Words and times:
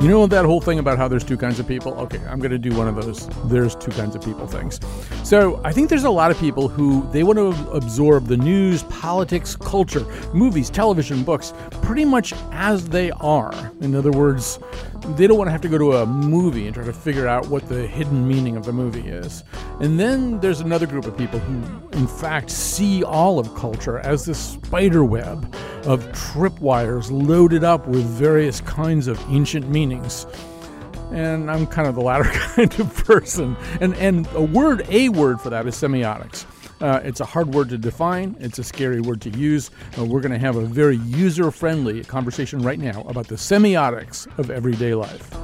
You 0.00 0.06
know 0.06 0.28
that 0.28 0.44
whole 0.44 0.60
thing 0.60 0.78
about 0.78 0.96
how 0.96 1.08
there's 1.08 1.24
two 1.24 1.36
kinds 1.36 1.58
of 1.58 1.66
people? 1.66 1.92
Okay, 1.94 2.20
I'm 2.28 2.38
going 2.38 2.52
to 2.52 2.58
do 2.58 2.72
one 2.72 2.86
of 2.86 2.94
those 2.94 3.26
there's 3.46 3.74
two 3.74 3.90
kinds 3.90 4.14
of 4.14 4.22
people 4.22 4.46
things. 4.46 4.78
So, 5.24 5.60
I 5.64 5.72
think 5.72 5.88
there's 5.88 6.04
a 6.04 6.10
lot 6.10 6.30
of 6.30 6.38
people 6.38 6.68
who 6.68 7.10
they 7.10 7.24
want 7.24 7.36
to 7.38 7.70
absorb 7.72 8.26
the 8.26 8.36
news, 8.36 8.84
politics, 8.84 9.56
culture, 9.56 10.06
movies, 10.32 10.70
television, 10.70 11.24
books 11.24 11.52
pretty 11.82 12.04
much 12.04 12.32
as 12.52 12.88
they 12.88 13.10
are. 13.10 13.72
In 13.80 13.96
other 13.96 14.12
words, 14.12 14.60
they 15.16 15.26
don't 15.26 15.38
want 15.38 15.48
to 15.48 15.52
have 15.52 15.60
to 15.62 15.68
go 15.68 15.78
to 15.78 15.96
a 15.96 16.06
movie 16.06 16.66
and 16.66 16.74
try 16.74 16.84
to 16.84 16.92
figure 16.92 17.26
out 17.26 17.48
what 17.48 17.68
the 17.68 17.86
hidden 17.86 18.26
meaning 18.26 18.56
of 18.56 18.64
the 18.64 18.72
movie 18.72 19.08
is. 19.08 19.44
And 19.80 19.98
then 19.98 20.40
there's 20.40 20.60
another 20.60 20.86
group 20.86 21.06
of 21.06 21.16
people 21.16 21.38
who, 21.38 21.88
in 21.90 22.06
fact, 22.06 22.50
see 22.50 23.02
all 23.02 23.38
of 23.38 23.54
culture 23.54 23.98
as 24.00 24.24
this 24.24 24.38
spider 24.38 25.04
web 25.04 25.54
of 25.84 26.04
tripwires 26.12 27.10
loaded 27.10 27.64
up 27.64 27.86
with 27.86 28.04
various 28.04 28.60
kinds 28.60 29.06
of 29.06 29.18
ancient 29.28 29.68
meanings. 29.68 30.26
And 31.10 31.50
I'm 31.50 31.66
kind 31.66 31.88
of 31.88 31.94
the 31.94 32.02
latter 32.02 32.24
kind 32.32 32.78
of 32.78 32.94
person. 33.04 33.56
And, 33.80 33.94
and 33.94 34.28
a 34.34 34.42
word, 34.42 34.86
a 34.88 35.08
word 35.08 35.40
for 35.40 35.50
that 35.50 35.66
is 35.66 35.74
semiotics. 35.74 36.44
Uh, 36.80 37.00
it's 37.02 37.20
a 37.20 37.24
hard 37.24 37.52
word 37.54 37.68
to 37.70 37.78
define. 37.78 38.36
It's 38.38 38.58
a 38.58 38.64
scary 38.64 39.00
word 39.00 39.20
to 39.22 39.30
use. 39.30 39.70
Uh, 39.98 40.04
we're 40.04 40.20
going 40.20 40.32
to 40.32 40.38
have 40.38 40.56
a 40.56 40.64
very 40.64 40.96
user 40.98 41.50
friendly 41.50 42.04
conversation 42.04 42.60
right 42.60 42.78
now 42.78 43.02
about 43.02 43.26
the 43.26 43.34
semiotics 43.34 44.26
of 44.38 44.50
everyday 44.50 44.94
life. 44.94 45.34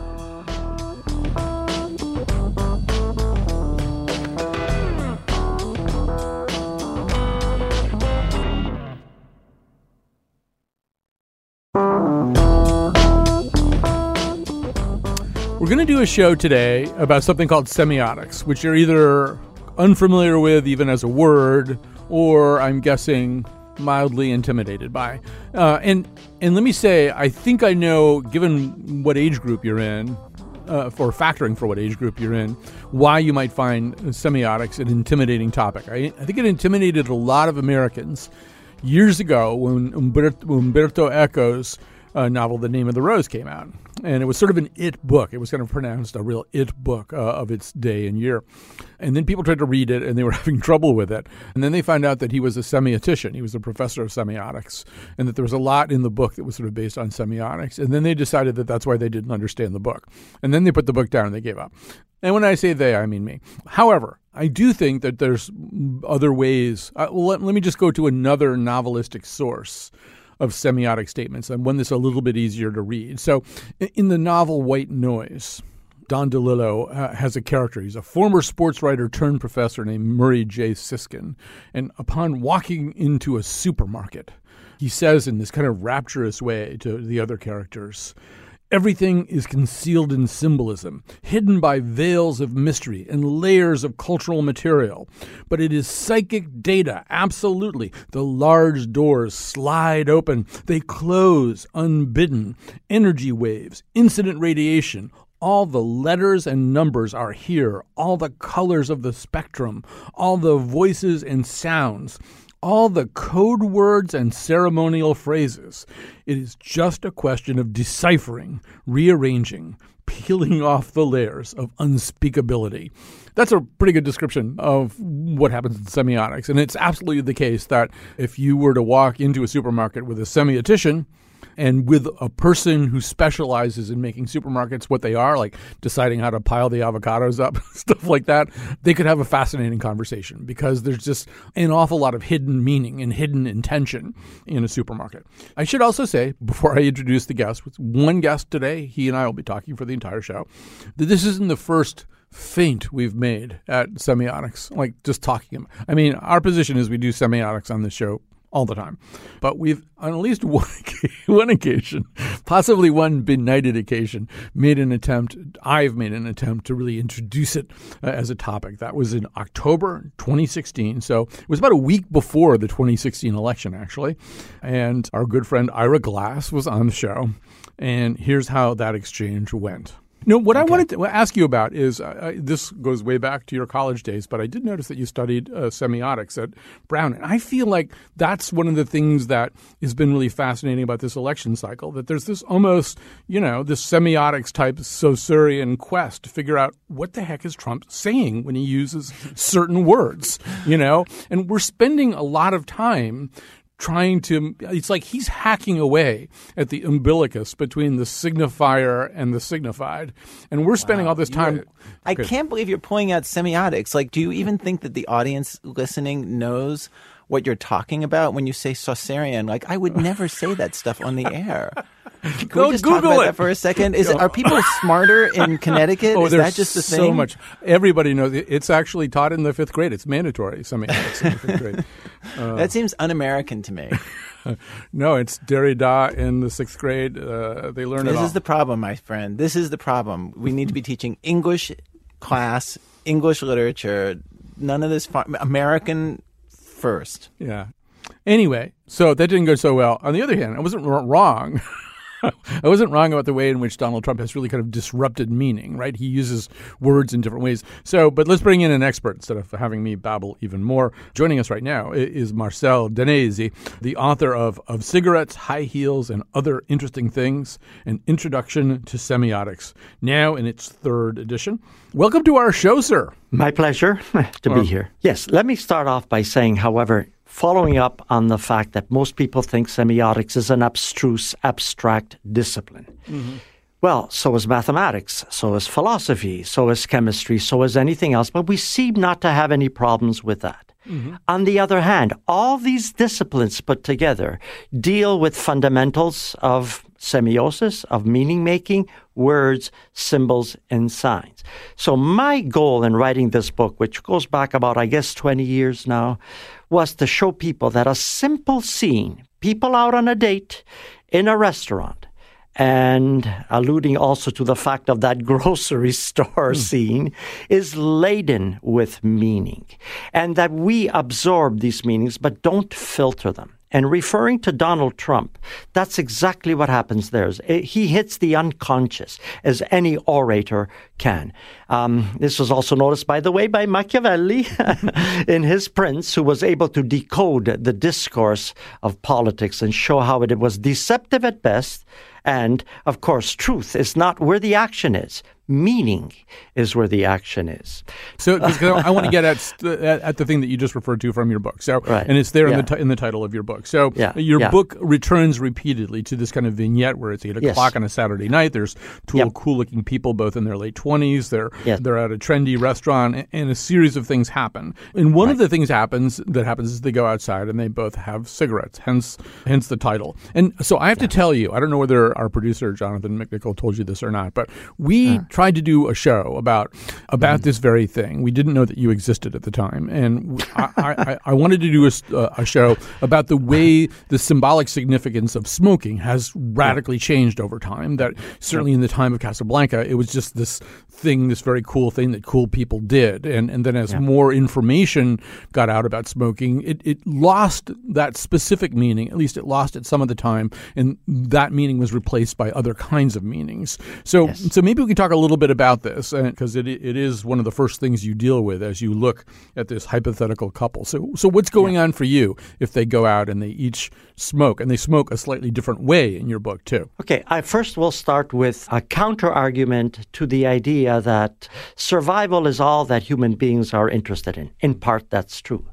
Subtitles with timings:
[15.64, 19.38] We're going to do a show today about something called semiotics, which you're either
[19.78, 23.44] unfamiliar with, even as a word, or I'm guessing
[23.78, 25.20] mildly intimidated by.
[25.52, 26.08] Uh, and
[26.40, 30.16] and let me say, I think I know, given what age group you're in,
[30.68, 32.50] uh, for factoring for what age group you're in,
[32.90, 35.88] why you might find semiotics an intimidating topic.
[35.88, 38.30] I, I think it intimidated a lot of Americans
[38.82, 41.08] years ago when Umberto, Umberto
[42.14, 43.68] uh, novel, The Name of the Rose, came out.
[44.02, 45.32] And it was sort of an it book.
[45.32, 48.44] It was kind of pronounced a real it book uh, of its day and year.
[49.00, 51.26] And then people tried to read it and they were having trouble with it.
[51.54, 53.34] And then they found out that he was a semiotician.
[53.34, 54.84] He was a professor of semiotics.
[55.18, 57.10] And that there was a lot in the book that was sort of based on
[57.10, 57.78] semiotics.
[57.78, 60.08] And then they decided that that's why they didn't understand the book.
[60.42, 61.72] And then they put the book down and they gave up.
[62.22, 63.40] And when I say they, I mean me.
[63.66, 65.50] However, I do think that there's
[66.06, 66.90] other ways.
[66.96, 69.90] Uh, let, let me just go to another novelistic source
[70.44, 73.18] of semiotic statements and one that's a little bit easier to read.
[73.18, 73.42] So,
[73.94, 75.62] in the novel White Noise,
[76.06, 77.80] Don DeLillo uh, has a character.
[77.80, 80.74] He's a former sports writer turned professor named Murray J.
[80.74, 81.34] Siskin.
[81.72, 84.30] And upon walking into a supermarket,
[84.78, 88.14] he says in this kind of rapturous way to the other characters,
[88.74, 95.08] Everything is concealed in symbolism, hidden by veils of mystery and layers of cultural material.
[95.48, 97.92] But it is psychic data, absolutely.
[98.10, 102.56] The large doors slide open, they close unbidden.
[102.90, 109.02] Energy waves, incident radiation, all the letters and numbers are here, all the colors of
[109.02, 112.18] the spectrum, all the voices and sounds
[112.64, 115.84] all the code words and ceremonial phrases.
[116.24, 119.76] It is just a question of deciphering, rearranging,
[120.06, 122.90] peeling off the layers of unspeakability.
[123.34, 126.48] That's a pretty good description of what happens in semiotics.
[126.48, 130.18] And it's absolutely the case that if you were to walk into a supermarket with
[130.18, 131.04] a semiotician,
[131.56, 136.30] and with a person who specializes in making supermarkets what they are, like deciding how
[136.30, 138.48] to pile the avocados up, stuff like that,
[138.82, 143.02] they could have a fascinating conversation because there's just an awful lot of hidden meaning
[143.02, 144.14] and hidden intention
[144.46, 145.26] in a supermarket.
[145.56, 149.16] I should also say, before I introduce the guest, with one guest today, he and
[149.16, 150.46] I will be talking for the entire show,
[150.96, 155.66] that this isn't the first feint we've made at semiotics, like just talking.
[155.88, 158.20] I mean, our position is we do semiotics on this show
[158.54, 158.96] all the time.
[159.40, 160.64] But we've, on at least one,
[161.26, 162.04] one occasion,
[162.46, 167.70] possibly one benighted occasion, made an attempt, I've made an attempt to really introduce it
[168.02, 168.78] uh, as a topic.
[168.78, 171.02] That was in October 2016.
[171.02, 174.16] So it was about a week before the 2016 election, actually.
[174.62, 177.30] And our good friend Ira Glass was on the show.
[177.78, 179.94] And here's how that exchange went.
[180.26, 180.66] No, what okay.
[180.66, 184.02] I wanted to ask you about is uh, this goes way back to your college
[184.02, 186.50] days, but I did notice that you studied uh, semiotics at
[186.88, 187.12] Brown.
[187.14, 191.00] And I feel like that's one of the things that has been really fascinating about
[191.00, 196.30] this election cycle that there's this almost, you know, this semiotics type Saussurean quest to
[196.30, 201.04] figure out what the heck is Trump saying when he uses certain words, you know?
[201.30, 203.30] And we're spending a lot of time
[203.78, 209.40] trying to it's like he's hacking away at the umbilicus between the signifier and the
[209.40, 210.12] signified.
[210.50, 211.10] And we're spending wow.
[211.10, 211.64] all this time
[212.04, 213.94] i can't believe you're pointing out semiotics.
[213.94, 216.88] Like do you even think that the audience listening knows
[217.28, 219.48] what you're talking about when you say Saussurean.
[219.48, 221.70] Like, I would never say that stuff on the air.
[222.38, 223.24] Can Go we just Google talk about it.
[223.26, 223.94] that for a second?
[223.94, 226.16] Is are people smarter in Connecticut?
[226.16, 226.96] Oh, Is there's that just the thing?
[226.96, 227.36] so much.
[227.62, 228.46] Everybody knows it.
[228.48, 229.92] it's actually taught in the fifth grade.
[229.92, 230.60] It's mandatory.
[230.60, 231.84] Semiotics in the fifth grade.
[232.56, 233.90] That seems un-American to me.
[234.94, 237.18] No, it's Derrida in the sixth grade.
[237.18, 238.24] Uh, they learn it This all.
[238.26, 239.36] is the problem, my friend.
[239.36, 240.32] This is the problem.
[240.34, 241.70] We need to be teaching English
[242.20, 244.18] class, English literature.
[244.56, 246.22] None of this far- American
[246.84, 247.30] first.
[247.38, 247.68] Yeah.
[248.26, 249.98] Anyway, so that didn't go so well.
[250.02, 251.62] On the other hand, I wasn't wrong.
[252.62, 255.30] I wasn't wrong about the way in which Donald Trump has really kind of disrupted
[255.30, 255.96] meaning, right?
[255.96, 256.48] He uses
[256.80, 257.64] words in different ways.
[257.84, 260.92] So, but let's bring in an expert instead of having me babble even more.
[261.14, 266.22] Joining us right now is Marcel Danesi, the author of Of Cigarettes, High Heels, and
[266.34, 271.60] Other Interesting Things, An Introduction to Semiotics, now in its third edition.
[271.92, 273.12] Welcome to our show, sir.
[273.30, 274.00] My pleasure
[274.42, 274.90] to be here.
[275.00, 279.16] Yes, let me start off by saying, however, following up on the fact that most
[279.16, 282.86] people think semiotics is an abstruse, abstract discipline.
[283.08, 283.38] Mm-hmm.
[283.80, 288.46] Well, so is mathematics, so is philosophy, so is chemistry, so is anything else, but
[288.46, 290.72] we seem not to have any problems with that.
[290.86, 291.16] Mm-hmm.
[291.26, 294.38] On the other hand, all these disciplines put together
[294.78, 301.44] deal with fundamentals of semiosis, of meaning making, words, symbols, and signs.
[301.76, 305.86] So, my goal in writing this book, which goes back about, I guess, 20 years
[305.86, 306.18] now,
[306.70, 310.64] was to show people that a simple scene, people out on a date
[311.08, 312.06] in a restaurant,
[312.56, 316.58] and alluding also to the fact of that grocery store hmm.
[316.58, 317.12] scene,
[317.48, 319.66] is laden with meaning.
[320.12, 323.53] And that we absorb these meanings but don't filter them.
[323.74, 325.36] And referring to Donald Trump,
[325.72, 327.32] that's exactly what happens there.
[327.48, 330.68] He hits the unconscious as any orator
[330.98, 331.32] can.
[331.68, 334.46] Um, this was also noticed, by the way, by Machiavelli
[335.26, 338.54] in his Prince, who was able to decode the discourse
[338.84, 341.84] of politics and show how it was deceptive at best.
[342.24, 345.24] And of course, truth is not where the action is.
[345.46, 346.12] Meaning
[346.54, 347.84] is where the action is.
[348.18, 351.30] So, I want to get at, at the thing that you just referred to from
[351.30, 351.60] your book.
[351.62, 352.06] So, Right.
[352.08, 353.66] and it's there in the t- in the title of your book.
[353.66, 354.16] So, Yeah.
[354.18, 354.50] your Yeah.
[354.50, 357.52] book returns repeatedly to this kind of vignette where it's eight Yes.
[357.52, 358.52] o'clock on a Saturday night.
[358.54, 358.74] There's
[359.06, 359.34] two Yep.
[359.34, 361.28] cool-looking people, both in their late twenties.
[361.28, 361.80] They're Yes.
[361.80, 364.74] they're at a trendy restaurant, and a series of things happen.
[364.94, 367.96] And one of the things happens that happens is they go outside and they both
[367.96, 368.78] have cigarettes.
[368.78, 370.16] Hence, hence the title.
[370.34, 373.54] And so I have to tell you, I don't know whether our producer Jonathan McNicol
[373.56, 374.48] told you this or not, but
[374.78, 376.72] we tried to do a show about
[377.08, 377.42] about mm.
[377.42, 378.22] this very thing.
[378.22, 381.84] We didn't know that you existed at the time, and i i wanted to do
[381.86, 387.58] a, a show about the way the symbolic significance of smoking has radically changed over
[387.58, 387.96] time.
[387.96, 390.60] That certainly in the time of Casablanca, it was just this
[390.94, 395.20] thing, this very cool thing that cool people did, and and then as more information
[395.52, 399.08] got out about smoking, it it lost that specific meaning.
[399.10, 402.50] At least it lost it some of the time, and that meaning was replaced by
[402.52, 403.78] other kinds of meanings.
[404.04, 406.96] So so maybe we can talk a little bit about this uh, because it it
[406.96, 409.24] is one of the first things you deal with as you look
[409.56, 410.84] at this hypothetical couple.
[410.84, 414.60] So so what's going on for you if they go out and they each smoke
[414.60, 416.88] and they smoke a slightly different way in your book too?
[417.00, 422.60] Okay, I first will start with a counter argument to the idea that survival is
[422.60, 424.50] all that human beings are interested in.
[424.60, 425.66] In part, that's true.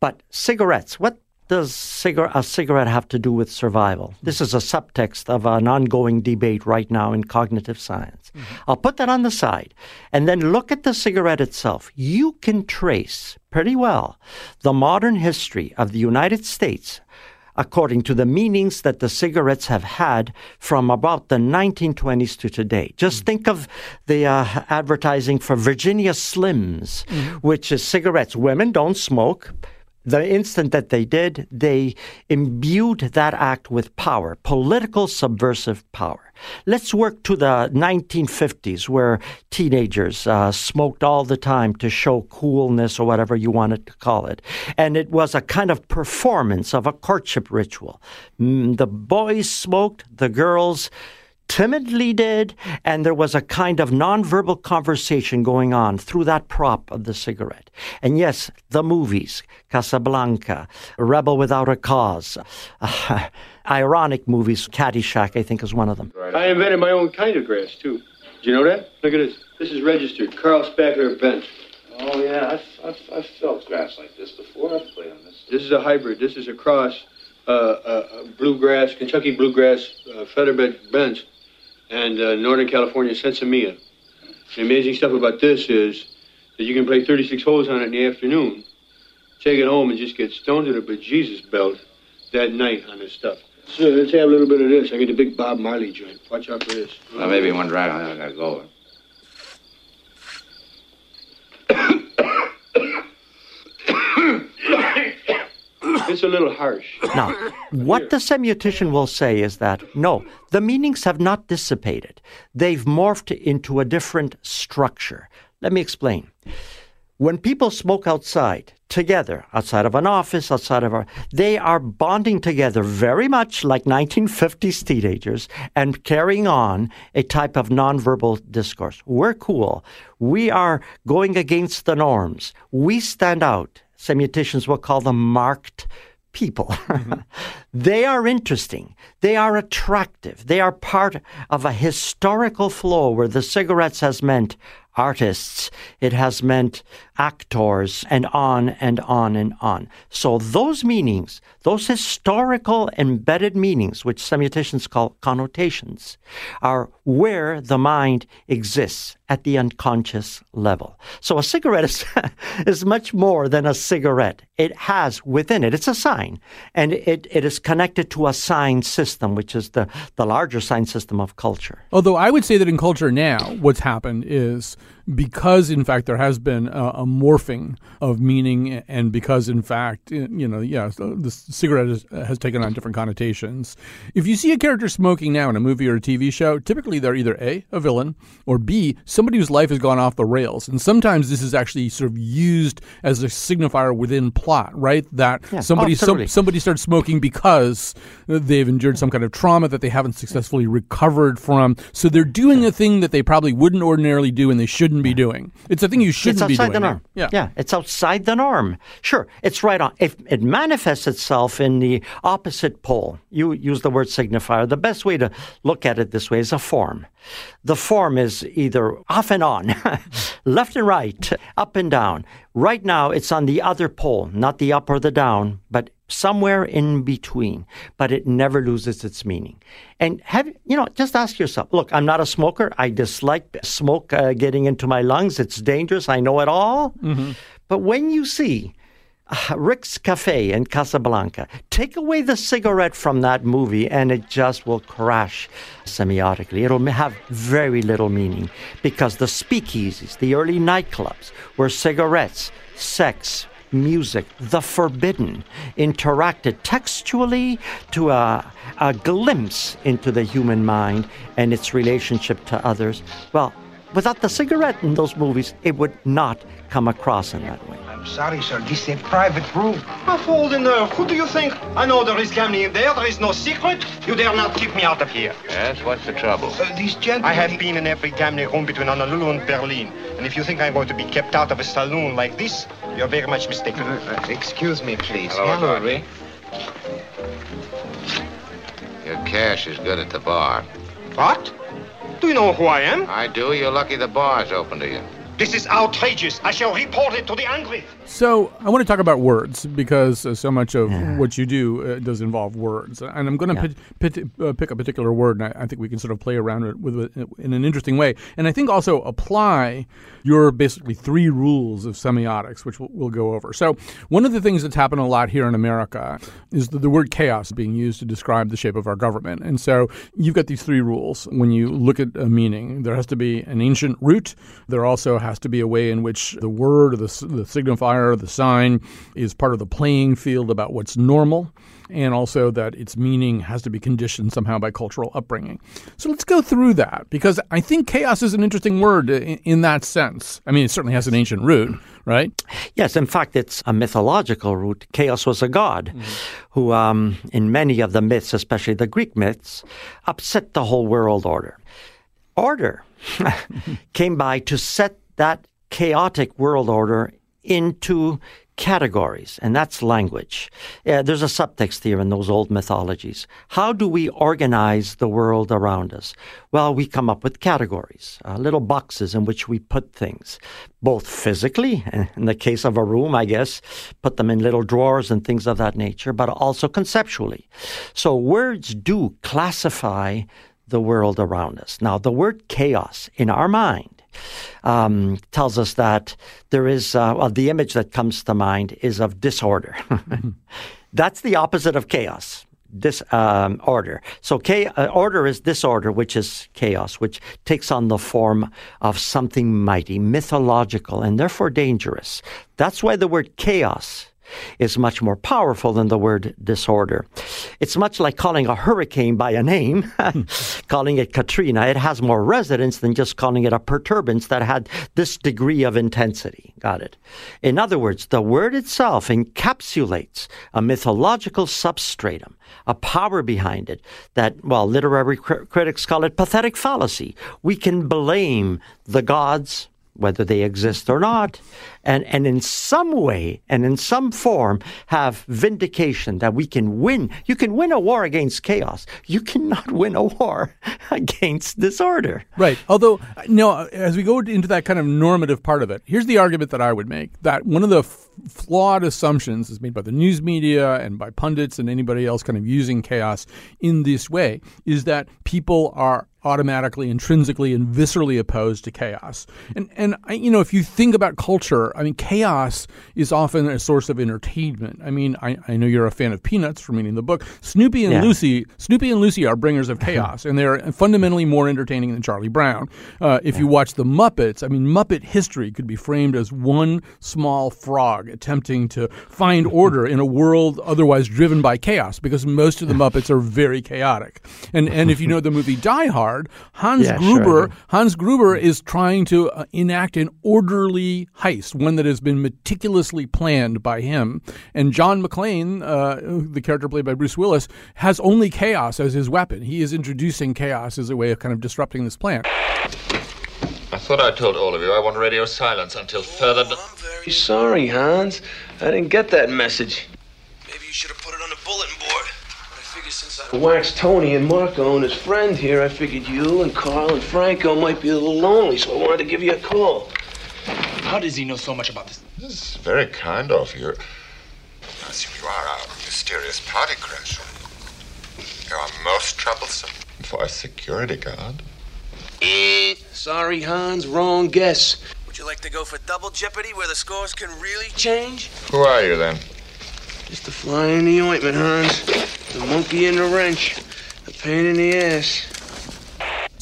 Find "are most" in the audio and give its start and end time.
528.56-529.18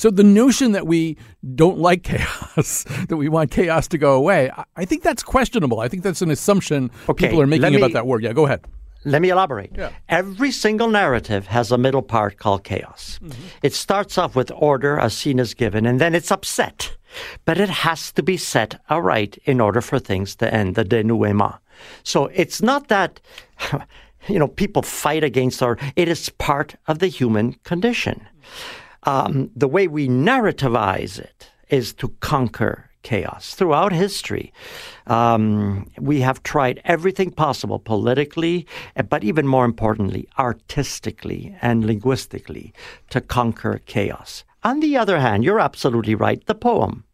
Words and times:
So 0.02 0.10
the 0.10 0.24
notion 0.24 0.72
that 0.72 0.88
we 0.88 1.16
don't 1.54 1.78
like 1.78 2.02
chaos, 2.02 2.84
that 3.08 3.16
we 3.16 3.28
want 3.28 3.52
chaos 3.52 3.86
to 3.86 3.98
go 3.98 4.14
away, 4.14 4.50
I 4.74 4.84
think 4.84 5.04
that's 5.04 5.22
questionable. 5.22 5.78
I 5.78 5.86
think 5.86 6.02
that's 6.02 6.20
an 6.22 6.30
assumption 6.32 6.90
okay, 7.08 7.26
people 7.28 7.40
are 7.40 7.46
making 7.46 7.70
me, 7.70 7.76
about 7.76 7.92
that 7.92 8.04
word. 8.04 8.24
Yeah, 8.24 8.32
go 8.32 8.44
ahead. 8.44 8.64
Let 9.04 9.22
me 9.22 9.28
elaborate. 9.28 9.70
Yeah. 9.76 9.92
Every 10.08 10.50
single 10.50 10.88
narrative 10.88 11.46
has 11.46 11.70
a 11.70 11.78
middle 11.78 12.02
part 12.02 12.36
called 12.38 12.64
chaos. 12.64 13.20
Mm-hmm. 13.22 13.42
It 13.62 13.74
starts 13.74 14.18
off 14.18 14.34
with 14.34 14.50
order, 14.56 14.98
a 14.98 15.08
scene 15.08 15.38
is 15.38 15.54
given, 15.54 15.86
and 15.86 16.00
then 16.00 16.16
it's 16.16 16.32
upset. 16.32 16.96
But 17.44 17.60
it 17.60 17.68
has 17.68 18.10
to 18.10 18.24
be 18.24 18.36
set 18.36 18.80
aright 18.90 19.38
in 19.44 19.60
order 19.60 19.80
for 19.80 20.00
things 20.00 20.34
to 20.36 20.52
end, 20.52 20.74
the 20.74 20.82
denouement. 20.82 21.60
So 22.02 22.26
it's 22.34 22.60
not 22.60 22.88
that, 22.88 23.20
you 24.26 24.40
know, 24.40 24.48
people 24.48 24.82
fight 24.82 25.22
against 25.22 25.62
or 25.62 25.78
it 25.94 26.08
is 26.08 26.28
part 26.28 26.74
of 26.88 26.98
the 26.98 27.06
human 27.06 27.52
condition 27.62 28.26
um, 29.04 29.50
the 29.54 29.68
way 29.68 29.88
we 29.88 30.08
narrativize 30.08 31.18
it 31.18 31.50
is 31.68 31.92
to 31.94 32.08
conquer 32.20 32.90
chaos. 33.02 33.54
Throughout 33.54 33.92
history, 33.92 34.52
um, 35.06 35.90
we 35.98 36.20
have 36.20 36.42
tried 36.42 36.80
everything 36.84 37.30
possible 37.30 37.78
politically, 37.78 38.66
but 39.08 39.24
even 39.24 39.46
more 39.46 39.64
importantly, 39.64 40.28
artistically 40.38 41.56
and 41.60 41.84
linguistically 41.84 42.72
to 43.10 43.20
conquer 43.20 43.80
chaos. 43.86 44.44
On 44.62 44.80
the 44.80 44.96
other 44.96 45.18
hand, 45.18 45.42
you're 45.42 45.60
absolutely 45.60 46.14
right, 46.14 46.44
the 46.46 46.54
poem 46.54 47.04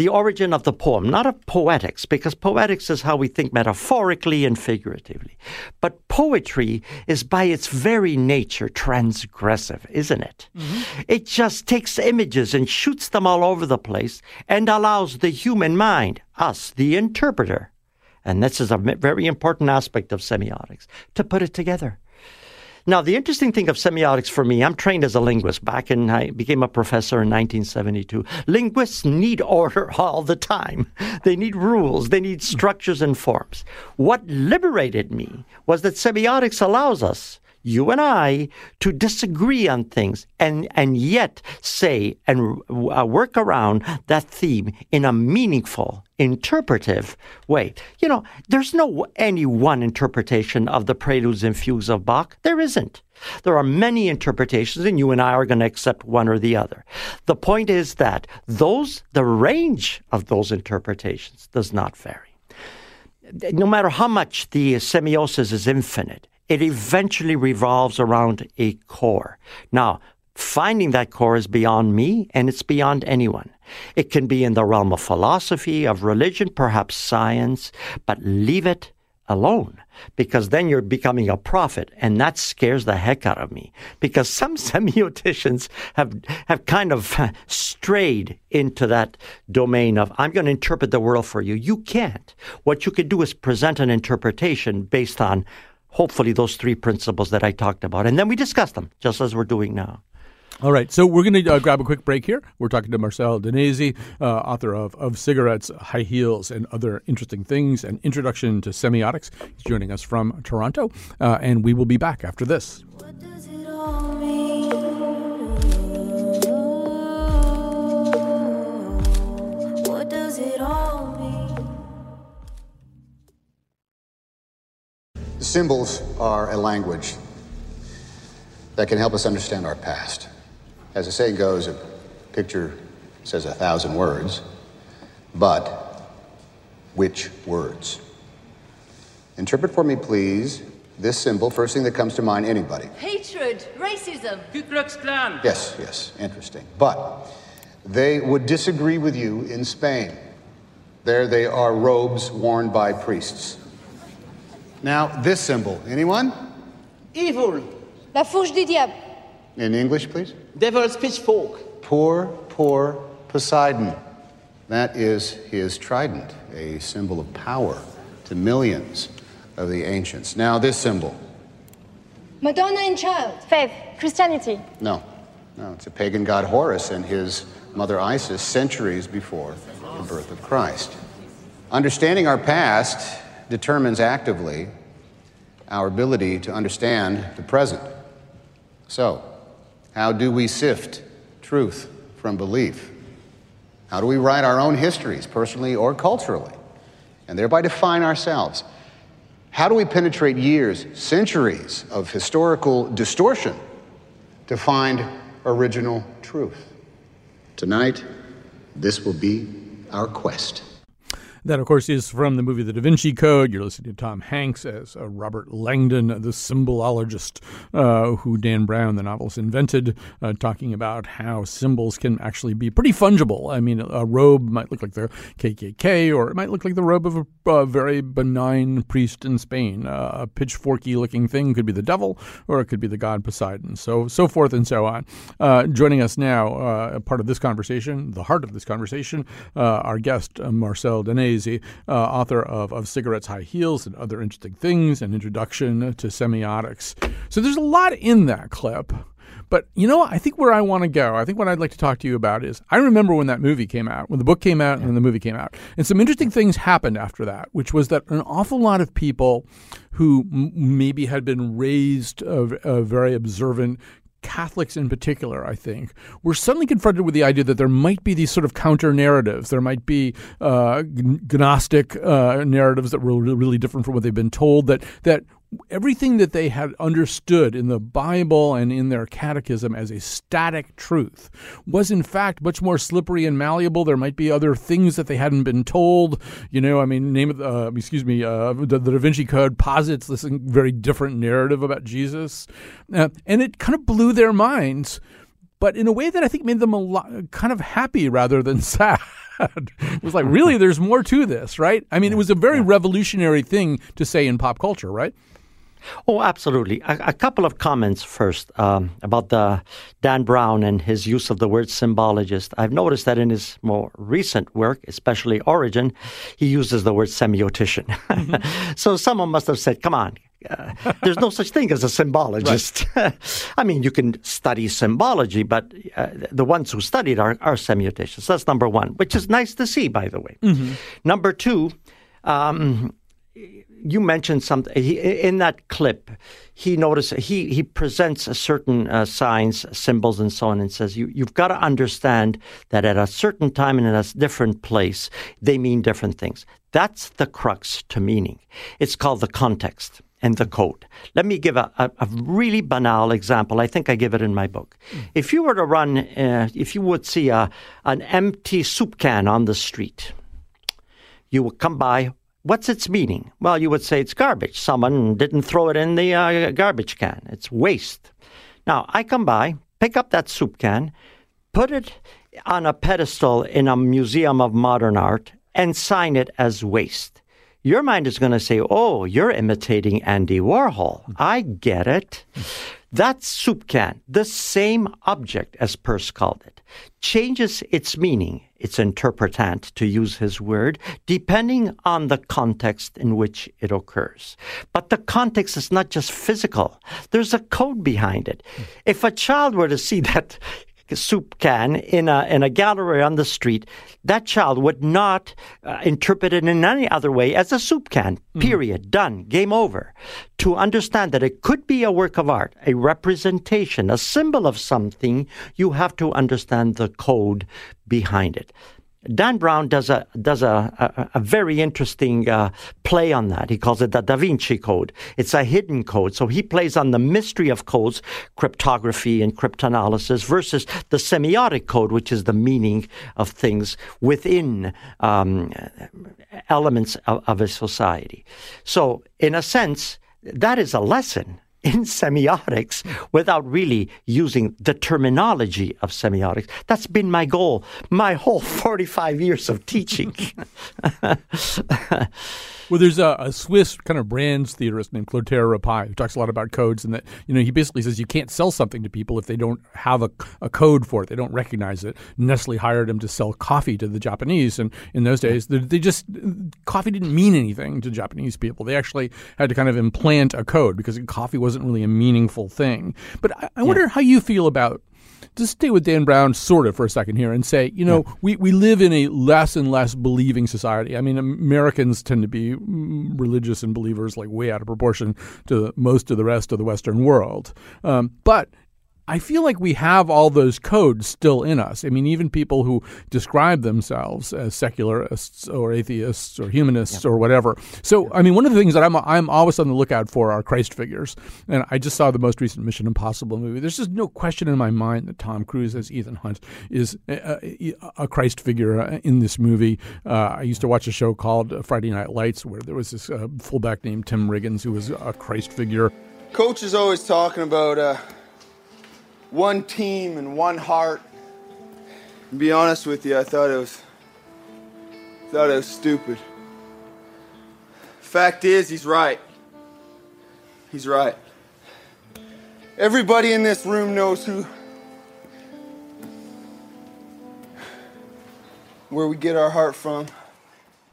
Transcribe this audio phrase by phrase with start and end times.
[0.00, 4.46] the origin of the poem, not of poetics, because poetics is how we think metaphorically
[4.46, 5.36] and figuratively.
[5.82, 10.48] But poetry is by its very nature transgressive, isn't it?
[10.56, 11.02] Mm-hmm.
[11.06, 15.76] It just takes images and shoots them all over the place and allows the human
[15.76, 17.70] mind, us, the interpreter,
[18.24, 21.98] and this is a very important aspect of semiotics, to put it together.
[22.86, 26.10] Now, the interesting thing of semiotics for me, I'm trained as a linguist back and
[26.10, 28.24] I became a professor in 1972.
[28.46, 30.90] Linguists need order all the time.
[31.24, 33.64] They need rules, they need structures and forms.
[33.96, 38.48] What liberated me was that semiotics allows us you and I,
[38.80, 45.04] to disagree on things and, and yet say and uh, work around that theme in
[45.04, 47.16] a meaningful, interpretive
[47.48, 47.74] way.
[48.00, 52.36] You know, there's no any one interpretation of the preludes and fugues of Bach.
[52.42, 53.02] There isn't.
[53.42, 56.56] There are many interpretations, and you and I are going to accept one or the
[56.56, 56.84] other.
[57.26, 62.30] The point is that those, the range of those interpretations does not vary
[63.52, 69.38] no matter how much the semiosis is infinite, it eventually revolves around a core.
[69.70, 70.00] Now,
[70.34, 73.50] finding that core is beyond me and it's beyond anyone.
[73.94, 77.70] It can be in the realm of philosophy, of religion, perhaps science,
[78.04, 78.92] but leave it
[79.28, 79.80] alone
[80.16, 84.28] because then you're becoming a prophet and that scares the heck out of me because
[84.40, 89.16] some semioticians have have kind of strayed into that
[89.48, 92.34] domain of I'm going to interpret the world for you you can't
[92.64, 95.44] what you can do is present an interpretation based on
[95.90, 99.34] hopefully those three principles that I talked about and then we discuss them just as
[99.34, 100.02] we're doing now
[100.62, 102.42] all right, so we're going to uh, grab a quick break here.
[102.58, 107.44] We're talking to Marcel Danesi, uh, author of, of Cigarettes, High Heels, and Other Interesting
[107.44, 109.30] Things, an introduction to semiotics.
[109.54, 112.84] He's joining us from Toronto, uh, and we will be back after this.
[125.40, 127.14] Symbols are a language
[128.76, 130.28] that can help us understand our past.
[130.94, 131.74] As the saying goes, a
[132.32, 132.74] picture
[133.24, 134.42] says a thousand words,
[135.34, 136.10] but
[136.94, 138.00] which words?
[139.38, 140.62] Interpret for me, please,
[140.98, 142.88] this symbol, first thing that comes to mind, anybody.
[142.98, 144.40] Hatred, racism.
[144.52, 145.40] Ku Klux Klan.
[145.42, 146.64] Yes, yes, interesting.
[146.78, 147.26] But
[147.86, 150.12] they would disagree with you in Spain.
[151.04, 153.56] There they are robes worn by priests.
[154.82, 156.32] Now, this symbol, anyone?
[157.14, 157.62] Evil.
[158.14, 158.94] La fourche du diable.
[159.56, 160.32] In English, please?
[160.56, 161.82] Devil's pitchfork.
[161.82, 163.94] Poor, poor Poseidon.
[164.68, 167.80] That is his trident, a symbol of power
[168.24, 169.08] to millions
[169.56, 170.36] of the ancients.
[170.36, 171.14] Now, this symbol.
[172.40, 173.42] Madonna and child.
[173.44, 174.60] Faith, Christianity.
[174.80, 175.02] No,
[175.56, 179.54] no, it's a pagan god Horus and his mother Isis centuries before
[179.98, 180.96] the birth of Christ.
[181.70, 184.68] Understanding our past determines actively
[185.68, 187.82] our ability to understand the present.
[188.88, 189.22] So,
[189.94, 191.02] how do we sift
[191.42, 192.90] truth from belief?
[193.88, 196.52] How do we write our own histories, personally or culturally,
[197.28, 198.64] and thereby define ourselves?
[199.50, 203.54] How do we penetrate years, centuries of historical distortion
[204.46, 205.04] to find
[205.44, 206.72] original truth?
[207.56, 208.04] Tonight,
[208.76, 209.48] this will be
[209.90, 210.62] our quest.
[211.44, 213.50] That, of course, is from the movie The Da Vinci Code.
[213.50, 217.40] You're listening to Tom Hanks as uh, Robert Langdon, the symbolologist
[217.72, 222.68] uh, who Dan Brown, the novelist, invented, uh, talking about how symbols can actually be
[222.68, 223.50] pretty fungible.
[223.50, 226.82] I mean, a robe might look like the KKK, or it might look like the
[226.82, 227.26] robe of a,
[227.66, 229.86] very benign priest in Spain.
[229.86, 233.24] Uh, a pitchforky looking thing could be the devil, or it could be the god
[233.24, 233.76] Poseidon.
[233.76, 235.04] So, so forth and so on.
[235.40, 239.26] Uh, joining us now, uh, part of this conversation, the heart of this conversation,
[239.56, 245.02] our guest, Marcel Danesi uh, author of, of Cigarettes, High Heels, and Other Interesting Things,
[245.02, 246.94] an introduction to semiotics.
[247.28, 248.92] So there's a lot in that clip.
[249.48, 251.72] But you know, I think where I want to go, I think what I'd like
[251.72, 254.24] to talk to you about is I remember when that movie came out, when the
[254.24, 255.56] book came out and the movie came out.
[255.76, 259.44] And some interesting things happened after that, which was that an awful lot of people
[259.92, 263.80] who m- maybe had been raised uh, uh, very observant
[264.22, 268.14] Catholics in particular, I think, were suddenly confronted with the idea that there might be
[268.14, 269.50] these sort of counter narratives.
[269.50, 270.82] There might be uh,
[271.32, 274.66] Gnostic uh, narratives that were really different from what they've been told.
[274.66, 275.24] That that
[275.68, 280.76] everything that they had understood in the Bible and in their catechism as a static
[280.76, 281.28] truth
[281.66, 283.84] was in fact much more slippery and malleable.
[283.84, 286.22] There might be other things that they hadn't been told.
[286.50, 289.58] You know, I mean, name of uh, excuse me, uh, the, the, Da Vinci Code
[289.58, 292.46] posits this very different narrative about Jesus,
[292.92, 295.00] uh, and it kind of blew their minds.
[295.58, 298.42] But in a way that I think made them a lot, kind of happy rather
[298.42, 299.00] than sad.
[299.40, 301.84] it was like, really, there's more to this, right?
[301.90, 305.14] I mean, it was a very revolutionary thing to say in pop culture, right?
[306.06, 306.80] Oh, absolutely.
[306.82, 309.62] A, a couple of comments first um, about the
[310.02, 312.52] Dan Brown and his use of the word symbologist.
[312.58, 315.92] I've noticed that in his more recent work, especially Origin,
[316.36, 317.86] he uses the word semiotician.
[317.86, 318.74] Mm-hmm.
[318.76, 320.16] so someone must have said, "Come on."
[320.48, 322.86] Uh, there's no such thing as a symbologist.
[323.58, 328.26] I mean, you can study symbology, but uh, the ones who studied are, are semioticians.
[328.26, 330.38] That's number one, which is nice to see, by the way.
[330.42, 330.72] Mm-hmm.
[331.04, 331.72] Number two,
[332.24, 332.94] um,
[333.82, 336.10] you mentioned something he, in that clip.
[336.54, 340.96] He noticed he he presents a certain uh, signs, symbols, and so on, and says
[340.96, 342.38] you you've got to understand
[342.70, 346.46] that at a certain time and in a different place they mean different things.
[346.72, 348.38] That's the crux to meaning.
[348.78, 350.86] It's called the context and the code.
[351.14, 353.60] Let me give a, a, a, really banal example.
[353.60, 354.76] I think I give it in my book.
[354.92, 355.02] Mm.
[355.14, 357.50] If you were to run, uh, if you would see a,
[357.84, 360.12] an empty soup can on the street,
[361.30, 363.32] you would come by What's its meaning?
[363.40, 364.58] Well, you would say it's garbage.
[364.58, 367.20] Someone didn't throw it in the uh, garbage can.
[367.30, 368.12] It's waste.
[368.66, 370.92] Now, I come by, pick up that soup can,
[371.52, 371.92] put it
[372.46, 377.20] on a pedestal in a museum of modern art, and sign it as waste.
[377.62, 381.02] your mind is going to say, oh, you're imitating Andy Warhol.
[381.16, 382.24] I get it.
[382.92, 386.60] That soup can, the same object, as Peirce called it,
[387.00, 393.48] changes its meaning, its interpretant, to use his word, depending on the context in which
[393.58, 394.36] it occurs.
[394.72, 396.78] But the context is not just physical,
[397.10, 398.42] there's a code behind it.
[398.86, 400.38] If a child were to see that
[400.96, 403.66] soup can in a, in a gallery on the street,
[404.04, 408.18] that child would not uh, interpret it in any other way as a soup can.
[408.38, 408.84] Period.
[408.84, 408.90] Mm.
[408.90, 409.24] Done.
[409.24, 409.92] Game over.
[410.38, 414.58] To understand that it could be a work of art, a representation, a symbol of
[414.58, 415.26] something,
[415.56, 417.46] you have to understand the code
[417.86, 418.52] behind it.
[419.14, 422.50] Dan Brown does a does a, a, a very interesting uh,
[422.82, 423.48] play on that.
[423.48, 424.92] He calls it the Da Vinci Code.
[425.16, 428.02] It's a hidden code, so he plays on the mystery of codes,
[428.36, 432.86] cryptography and cryptanalysis, versus the semiotic code, which is the meaning
[433.16, 435.50] of things within um,
[436.50, 438.26] elements of, of a society.
[438.64, 445.76] So, in a sense, that is a lesson in semiotics without really using the terminology
[445.82, 446.48] of semiotics.
[446.66, 450.14] That's been my goal my whole 45 years of teaching.
[452.70, 456.20] Well, there's a, a, Swiss kind of brands theorist named Clotaire Rapaille who talks a
[456.20, 458.88] lot about codes, and that you know he basically says you can't sell something to
[458.88, 461.96] people if they don't have a, a code for it, they don't recognize it.
[462.16, 465.80] Nestle hired him to sell coffee to the Japanese, and in those days they, they
[465.80, 466.06] just
[466.64, 468.64] coffee didn't mean anything to Japanese people.
[468.64, 472.48] They actually had to kind of implant a code because coffee wasn't really a meaningful
[472.48, 472.94] thing.
[473.20, 473.88] But I, I wonder yeah.
[473.88, 474.82] how you feel about
[475.36, 478.04] just stay with Dan Brown sort of for a second here and say, you know,
[478.06, 478.12] yeah.
[478.22, 480.96] we, we live in a less and less believing society.
[480.96, 485.16] I mean, Americans tend to be mm, religious and believers like way out of proportion
[485.48, 487.52] to most of the rest of the Western world.
[487.84, 488.48] Um, but
[489.08, 491.84] I feel like we have all those codes still in us.
[491.84, 497.10] I mean, even people who describe themselves as secularists or atheists or humanists yeah.
[497.10, 497.56] or whatever.
[497.82, 500.30] So, I mean, one of the things that I'm I'm always on the lookout for
[500.32, 501.16] are Christ figures.
[501.48, 503.60] And I just saw the most recent Mission Impossible movie.
[503.60, 507.74] There's just no question in my mind that Tom Cruise as Ethan Hunt is a,
[507.98, 509.78] a Christ figure in this movie.
[510.06, 513.10] Uh, I used to watch a show called Friday Night Lights where there was this
[513.10, 515.92] uh, fullback named Tim Riggins who was a Christ figure.
[516.32, 517.78] Coach is always talking about.
[517.78, 517.96] Uh
[519.30, 521.00] one team and one heart.
[522.30, 523.82] And be honest with you, I thought it was
[525.30, 526.18] thought it was stupid.
[528.00, 529.20] Fact is, he's right.
[530.72, 531.16] He's right.
[532.76, 534.44] Everybody in this room knows who
[538.88, 540.06] where we get our heart from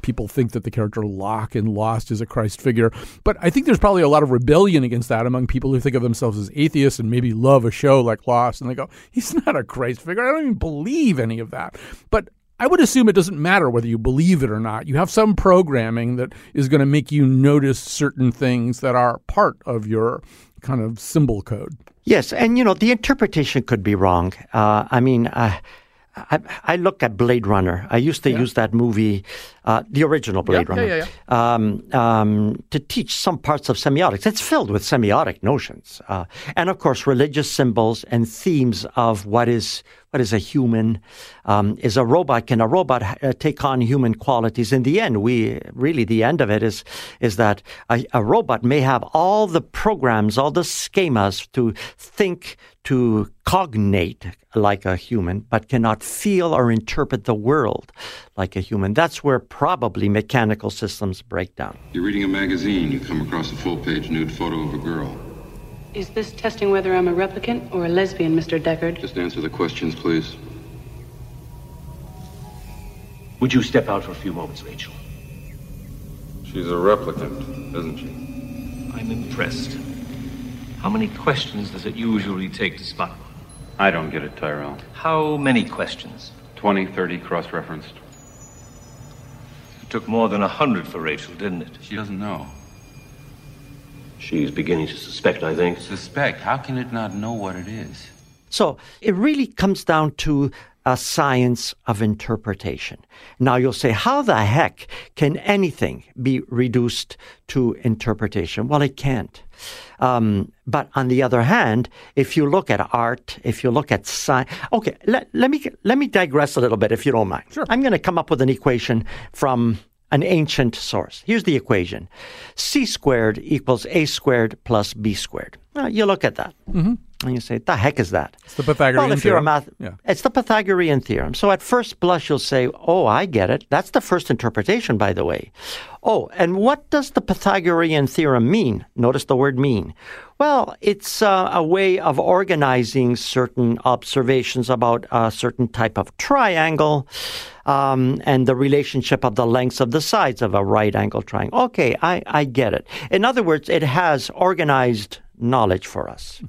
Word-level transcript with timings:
people 0.07 0.27
think 0.27 0.53
that 0.53 0.63
the 0.63 0.71
character 0.71 1.03
Locke 1.03 1.53
in 1.55 1.65
Lost 1.75 2.11
is 2.11 2.21
a 2.21 2.25
Christ 2.25 2.61
figure. 2.61 2.91
But 3.25 3.35
I 3.41 3.49
think 3.49 3.65
there's 3.65 3.77
probably 3.77 4.01
a 4.01 4.07
lot 4.07 4.23
of 4.23 4.31
rebellion 4.31 4.85
against 4.85 5.09
that 5.09 5.25
among 5.25 5.47
people 5.47 5.71
who 5.71 5.81
think 5.81 5.95
of 5.95 6.01
themselves 6.01 6.37
as 6.37 6.49
atheists 6.55 6.97
and 6.97 7.11
maybe 7.11 7.33
love 7.33 7.65
a 7.65 7.71
show 7.71 7.99
like 7.99 8.25
Lost. 8.25 8.61
And 8.61 8.69
they 8.69 8.73
go, 8.73 8.89
he's 9.11 9.33
not 9.45 9.57
a 9.57 9.65
Christ 9.65 10.01
figure. 10.01 10.23
I 10.23 10.31
don't 10.31 10.41
even 10.41 10.53
believe 10.53 11.19
any 11.19 11.39
of 11.39 11.51
that. 11.51 11.77
But 12.09 12.29
I 12.57 12.67
would 12.67 12.79
assume 12.79 13.09
it 13.09 13.13
doesn't 13.13 13.39
matter 13.39 13.69
whether 13.69 13.87
you 13.87 13.97
believe 13.97 14.43
it 14.43 14.49
or 14.49 14.61
not. 14.61 14.87
You 14.87 14.95
have 14.95 15.11
some 15.11 15.35
programming 15.35 16.15
that 16.15 16.33
is 16.53 16.69
going 16.69 16.79
to 16.79 16.85
make 16.85 17.11
you 17.11 17.27
notice 17.27 17.77
certain 17.77 18.31
things 18.31 18.79
that 18.79 18.95
are 18.95 19.19
part 19.27 19.57
of 19.65 19.85
your 19.85 20.23
kind 20.61 20.81
of 20.81 20.99
symbol 21.01 21.41
code. 21.41 21.77
Yes, 22.05 22.31
and 22.31 22.57
you 22.57 22.63
know 22.63 22.73
the 22.73 22.91
interpretation 22.91 23.63
could 23.63 23.83
be 23.83 23.93
wrong. 23.93 24.31
Uh, 24.53 24.87
I 24.89 25.01
mean, 25.01 25.27
uh, 25.27 25.59
I, 26.15 26.39
I, 26.63 26.75
look 26.77 27.03
at 27.03 27.17
Blade 27.17 27.45
Runner. 27.45 27.85
I 27.89 27.97
used 27.97 28.23
to 28.23 28.31
yeah. 28.31 28.39
use 28.39 28.53
that 28.53 28.73
movie, 28.73 29.23
uh, 29.67 29.83
the 29.89 30.01
original 30.01 30.43
Blade 30.43 30.65
yeah, 30.69 30.75
Runner, 30.75 30.97
yeah, 30.97 31.05
um, 31.27 31.83
um, 31.91 32.63
to 32.71 32.79
teach 32.79 33.13
some 33.13 33.37
parts 33.37 33.67
of 33.67 33.75
semiotics. 33.75 34.25
It's 34.25 34.39
filled 34.39 34.71
with 34.71 34.81
semiotic 34.81 35.43
notions, 35.43 36.01
uh, 36.07 36.23
and 36.55 36.69
of 36.69 36.79
course, 36.79 37.05
religious 37.05 37.51
symbols 37.51 38.05
and 38.05 38.27
themes 38.27 38.85
of 38.95 39.25
what 39.25 39.49
is 39.49 39.83
what 40.11 40.21
is 40.21 40.31
a 40.31 40.37
human, 40.37 41.01
um, 41.45 41.77
is 41.79 41.97
a 41.97 42.05
robot. 42.05 42.47
Can 42.47 42.61
a 42.61 42.67
robot 42.67 43.03
uh, 43.21 43.33
take 43.33 43.65
on 43.65 43.81
human 43.81 44.15
qualities? 44.15 44.71
In 44.71 44.83
the 44.83 45.01
end, 45.01 45.21
we 45.21 45.59
really 45.73 46.05
the 46.05 46.23
end 46.23 46.39
of 46.39 46.49
it 46.49 46.63
is 46.63 46.85
is 47.19 47.35
that 47.35 47.61
a, 47.89 48.05
a 48.13 48.23
robot 48.23 48.63
may 48.63 48.79
have 48.79 49.03
all 49.13 49.47
the 49.47 49.61
programs, 49.61 50.37
all 50.37 50.49
the 50.49 50.61
schemas 50.61 51.51
to 51.51 51.73
think, 51.97 52.55
to 52.85 53.29
cognate 53.43 54.25
like 54.55 54.85
a 54.85 54.95
human, 54.95 55.41
but 55.41 55.67
cannot 55.67 56.01
feel 56.01 56.55
or 56.55 56.71
interpret 56.71 57.25
the 57.25 57.35
world 57.35 57.91
like 58.37 58.55
a 58.55 58.59
human. 58.59 58.93
That's 58.93 59.23
where 59.23 59.39
probably 59.39 60.07
mechanical 60.07 60.69
systems 60.69 61.21
break 61.21 61.55
down. 61.55 61.77
You're 61.91 62.03
reading 62.03 62.23
a 62.23 62.27
magazine, 62.27 62.91
you 62.91 62.99
come 62.99 63.21
across 63.21 63.51
a 63.51 63.55
full 63.55 63.77
page 63.77 64.09
nude 64.09 64.31
photo 64.31 64.61
of 64.61 64.73
a 64.73 64.77
girl. 64.77 65.19
Is 65.93 66.09
this 66.09 66.31
testing 66.33 66.69
whether 66.69 66.95
I'm 66.95 67.07
a 67.07 67.13
replicant 67.13 67.73
or 67.73 67.85
a 67.85 67.89
lesbian, 67.89 68.35
Mr. 68.35 68.61
Deckard? 68.61 68.99
Just 68.99 69.17
answer 69.17 69.41
the 69.41 69.49
questions, 69.49 69.95
please. 69.95 70.35
Would 73.39 73.53
you 73.53 73.63
step 73.63 73.87
out 73.87 74.03
for 74.03 74.11
a 74.11 74.15
few 74.15 74.33
moments, 74.33 74.63
Rachel? 74.63 74.93
She's 76.43 76.67
a 76.67 76.75
replicant, 76.75 77.75
isn't 77.75 77.97
she? 77.97 78.07
I'm 78.93 79.11
impressed. 79.11 79.77
How 80.79 80.89
many 80.89 81.07
questions 81.07 81.71
does 81.71 81.85
it 81.85 81.95
usually 81.95 82.49
take 82.49 82.77
to 82.77 82.83
spot 82.83 83.09
one? 83.09 83.19
I 83.79 83.91
don't 83.91 84.09
get 84.09 84.23
it, 84.23 84.35
Tyrell. 84.37 84.77
How 84.93 85.37
many 85.37 85.63
questions? 85.65 86.31
20, 86.55 86.87
30 86.87 87.19
cross 87.19 87.51
referenced. 87.51 87.93
It 89.87 89.91
took 89.91 90.07
more 90.09 90.27
than 90.27 90.43
a 90.43 90.49
hundred 90.49 90.85
for 90.85 90.99
Rachel, 90.99 91.33
didn't 91.35 91.61
it? 91.61 91.69
She 91.81 91.95
doesn't 91.95 92.19
know. 92.19 92.45
She's 94.19 94.51
beginning 94.51 94.87
to 94.87 94.97
suspect, 94.97 95.43
I 95.43 95.55
think. 95.55 95.79
Suspect? 95.79 96.41
How 96.41 96.57
can 96.57 96.77
it 96.77 96.91
not 96.91 97.13
know 97.15 97.31
what 97.31 97.55
it 97.55 97.69
is? 97.69 98.09
So 98.49 98.77
it 98.99 99.15
really 99.15 99.47
comes 99.47 99.85
down 99.85 100.11
to 100.15 100.51
a 100.87 100.95
science 100.95 101.75
of 101.85 102.01
interpretation. 102.01 102.97
Now 103.39 103.57
you'll 103.57 103.73
say, 103.73 103.91
how 103.91 104.21
the 104.21 104.37
heck 104.37 104.87
can 105.15 105.35
anything 105.37 106.05
be 106.23 106.39
reduced 106.47 107.17
to 107.49 107.73
interpretation? 107.83 108.69
Well, 108.69 108.81
it 108.81 108.95
can't. 108.95 109.43
Um, 109.99 110.53
but 110.65 110.89
on 110.95 111.09
the 111.09 111.21
other 111.23 111.41
hand, 111.41 111.89
if 112.15 112.37
you 112.37 112.49
look 112.49 112.69
at 112.69 112.79
art, 112.93 113.37
if 113.43 113.65
you 113.65 113.69
look 113.69 113.91
at 113.91 114.07
science, 114.07 114.49
okay, 114.71 114.95
let, 115.07 115.27
let 115.33 115.51
me 115.51 115.59
let 115.83 115.97
me 115.97 116.07
digress 116.07 116.55
a 116.55 116.61
little 116.61 116.77
bit, 116.77 116.93
if 116.93 117.05
you 117.05 117.11
don't 117.11 117.27
mind. 117.27 117.43
Sure. 117.51 117.65
I'm 117.67 117.81
going 117.81 117.91
to 117.91 117.99
come 117.99 118.17
up 118.17 118.29
with 118.29 118.41
an 118.41 118.49
equation 118.49 119.03
from 119.33 119.79
an 120.11 120.23
ancient 120.23 120.73
source. 120.75 121.21
Here's 121.25 121.43
the 121.43 121.57
equation: 121.57 122.07
c 122.55 122.85
squared 122.85 123.39
equals 123.43 123.85
a 123.89 124.05
squared 124.05 124.57
plus 124.63 124.93
b 124.93 125.13
squared. 125.13 125.57
Now, 125.75 125.87
you 125.87 126.05
look 126.05 126.23
at 126.23 126.35
that. 126.35 126.53
Mm-hmm. 126.71 126.93
And 127.23 127.33
you 127.33 127.41
say, 127.41 127.57
the 127.57 127.75
heck 127.75 127.99
is 127.99 128.11
that? 128.11 128.37
It's 128.45 128.53
the 128.53 128.61
Pythagorean 128.63 129.09
well, 129.09 129.11
if 129.17 129.25
you're 129.25 129.37
a 129.37 129.41
theorem. 129.41 129.45
math, 129.45 129.69
Yeah. 129.79 129.93
it's 130.05 130.21
the 130.21 130.29
Pythagorean 130.29 131.01
theorem. 131.01 131.33
So 131.33 131.49
at 131.49 131.63
first 131.63 131.99
blush, 131.99 132.29
you'll 132.29 132.37
say, 132.37 132.69
oh, 132.75 133.07
I 133.07 133.25
get 133.25 133.49
it. 133.49 133.65
That's 133.71 133.89
the 133.89 134.01
first 134.01 134.29
interpretation, 134.29 134.97
by 134.99 135.13
the 135.13 135.25
way. 135.25 135.51
Oh, 136.03 136.29
and 136.35 136.57
what 136.57 136.87
does 136.91 137.11
the 137.11 137.21
Pythagorean 137.21 138.05
theorem 138.05 138.51
mean? 138.51 138.85
Notice 138.95 139.25
the 139.25 139.35
word 139.35 139.57
mean. 139.57 139.95
Well, 140.37 140.75
it's 140.79 141.23
uh, 141.23 141.49
a 141.51 141.63
way 141.63 141.97
of 141.97 142.19
organizing 142.19 143.15
certain 143.15 143.79
observations 143.83 144.69
about 144.69 145.07
a 145.11 145.31
certain 145.31 145.69
type 145.69 145.97
of 145.97 146.15
triangle 146.17 147.07
um, 147.65 148.21
and 148.25 148.47
the 148.47 148.55
relationship 148.55 149.25
of 149.25 149.33
the 149.33 149.47
lengths 149.47 149.79
of 149.81 149.89
the 149.89 150.01
sides 150.01 150.43
of 150.43 150.53
a 150.53 150.63
right 150.63 150.95
angle 150.95 151.23
triangle. 151.23 151.59
Okay, 151.61 151.95
I, 152.03 152.21
I 152.27 152.43
get 152.45 152.75
it. 152.75 152.85
In 153.09 153.25
other 153.25 153.41
words, 153.41 153.69
it 153.69 153.81
has 153.81 154.29
organized 154.35 155.17
knowledge 155.39 155.87
for 155.87 156.09
us. 156.09 156.41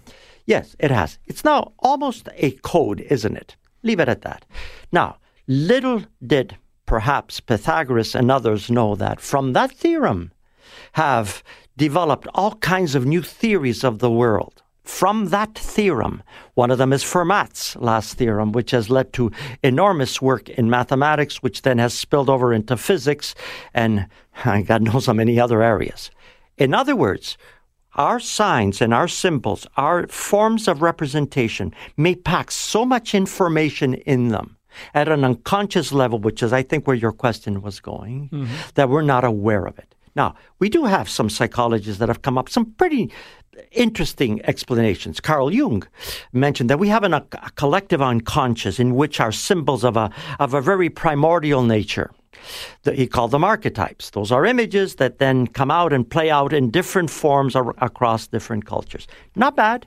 Yes, 0.48 0.74
it 0.78 0.90
has. 0.90 1.18
It's 1.26 1.44
now 1.44 1.72
almost 1.78 2.26
a 2.34 2.52
code, 2.62 3.00
isn't 3.00 3.36
it? 3.36 3.54
Leave 3.82 4.00
it 4.00 4.08
at 4.08 4.22
that. 4.22 4.46
Now, 4.90 5.18
little 5.46 6.04
did 6.26 6.56
perhaps 6.86 7.38
Pythagoras 7.38 8.14
and 8.14 8.30
others 8.30 8.70
know 8.70 8.94
that 8.94 9.20
from 9.20 9.52
that 9.52 9.72
theorem 9.72 10.32
have 10.92 11.42
developed 11.76 12.28
all 12.34 12.54
kinds 12.54 12.94
of 12.94 13.04
new 13.04 13.20
theories 13.20 13.84
of 13.84 13.98
the 13.98 14.10
world. 14.10 14.62
From 14.84 15.26
that 15.26 15.54
theorem, 15.54 16.22
one 16.54 16.70
of 16.70 16.78
them 16.78 16.94
is 16.94 17.04
Fermat's 17.04 17.76
last 17.76 18.16
theorem, 18.16 18.52
which 18.52 18.70
has 18.70 18.88
led 18.88 19.12
to 19.12 19.30
enormous 19.62 20.22
work 20.22 20.48
in 20.48 20.70
mathematics, 20.70 21.42
which 21.42 21.60
then 21.60 21.76
has 21.76 21.92
spilled 21.92 22.30
over 22.30 22.54
into 22.54 22.78
physics 22.78 23.34
and 23.74 24.06
God 24.44 24.80
knows 24.80 25.04
how 25.04 25.12
many 25.12 25.38
other 25.38 25.62
areas. 25.62 26.10
In 26.56 26.72
other 26.72 26.96
words, 26.96 27.36
our 27.98 28.20
signs 28.20 28.80
and 28.80 28.94
our 28.94 29.08
symbols, 29.08 29.66
our 29.76 30.06
forms 30.06 30.68
of 30.68 30.80
representation 30.80 31.74
may 31.96 32.14
pack 32.14 32.50
so 32.50 32.86
much 32.86 33.14
information 33.14 33.94
in 33.94 34.28
them 34.28 34.56
at 34.94 35.08
an 35.08 35.24
unconscious 35.24 35.92
level, 35.92 36.18
which 36.20 36.42
is, 36.42 36.52
I 36.52 36.62
think, 36.62 36.86
where 36.86 36.96
your 36.96 37.12
question 37.12 37.60
was 37.60 37.80
going, 37.80 38.30
Mm-hmm. 38.32 38.54
that 38.74 38.88
we're 38.88 39.02
not 39.02 39.24
aware 39.24 39.66
of 39.66 39.78
it. 39.78 39.94
Now, 40.14 40.34
we 40.58 40.68
do 40.68 40.84
have 40.84 41.08
some 41.08 41.28
psychologists 41.28 41.98
that 41.98 42.08
have 42.08 42.22
come 42.22 42.38
up 42.38 42.48
some 42.48 42.66
pretty 42.72 43.10
interesting 43.72 44.40
explanations. 44.44 45.20
Carl 45.20 45.52
Jung 45.52 45.82
mentioned 46.32 46.70
that 46.70 46.78
we 46.78 46.88
have 46.88 47.02
an, 47.02 47.14
a, 47.14 47.20
collective 47.56 48.00
unconscious 48.00 48.78
in 48.78 48.94
which 48.94 49.20
are 49.20 49.32
symbols 49.32 49.84
of 49.84 49.96
a, 49.96 50.10
of 50.38 50.54
a 50.54 50.60
very 50.60 50.88
primordial 50.88 51.62
nature 51.62 52.10
that 52.82 52.94
he 52.94 53.06
called 53.06 53.30
them 53.30 53.44
archetypes. 53.44 54.10
Those 54.10 54.32
are 54.32 54.44
images 54.44 54.96
that 54.96 55.18
then 55.18 55.46
come 55.46 55.70
out 55.70 55.92
and 55.92 56.08
play 56.08 56.30
out 56.30 56.52
in 56.52 56.70
different 56.70 57.10
forms 57.10 57.54
ar- 57.56 57.74
across 57.78 58.26
different 58.26 58.66
cultures. 58.66 59.06
Not 59.34 59.56
bad. 59.56 59.86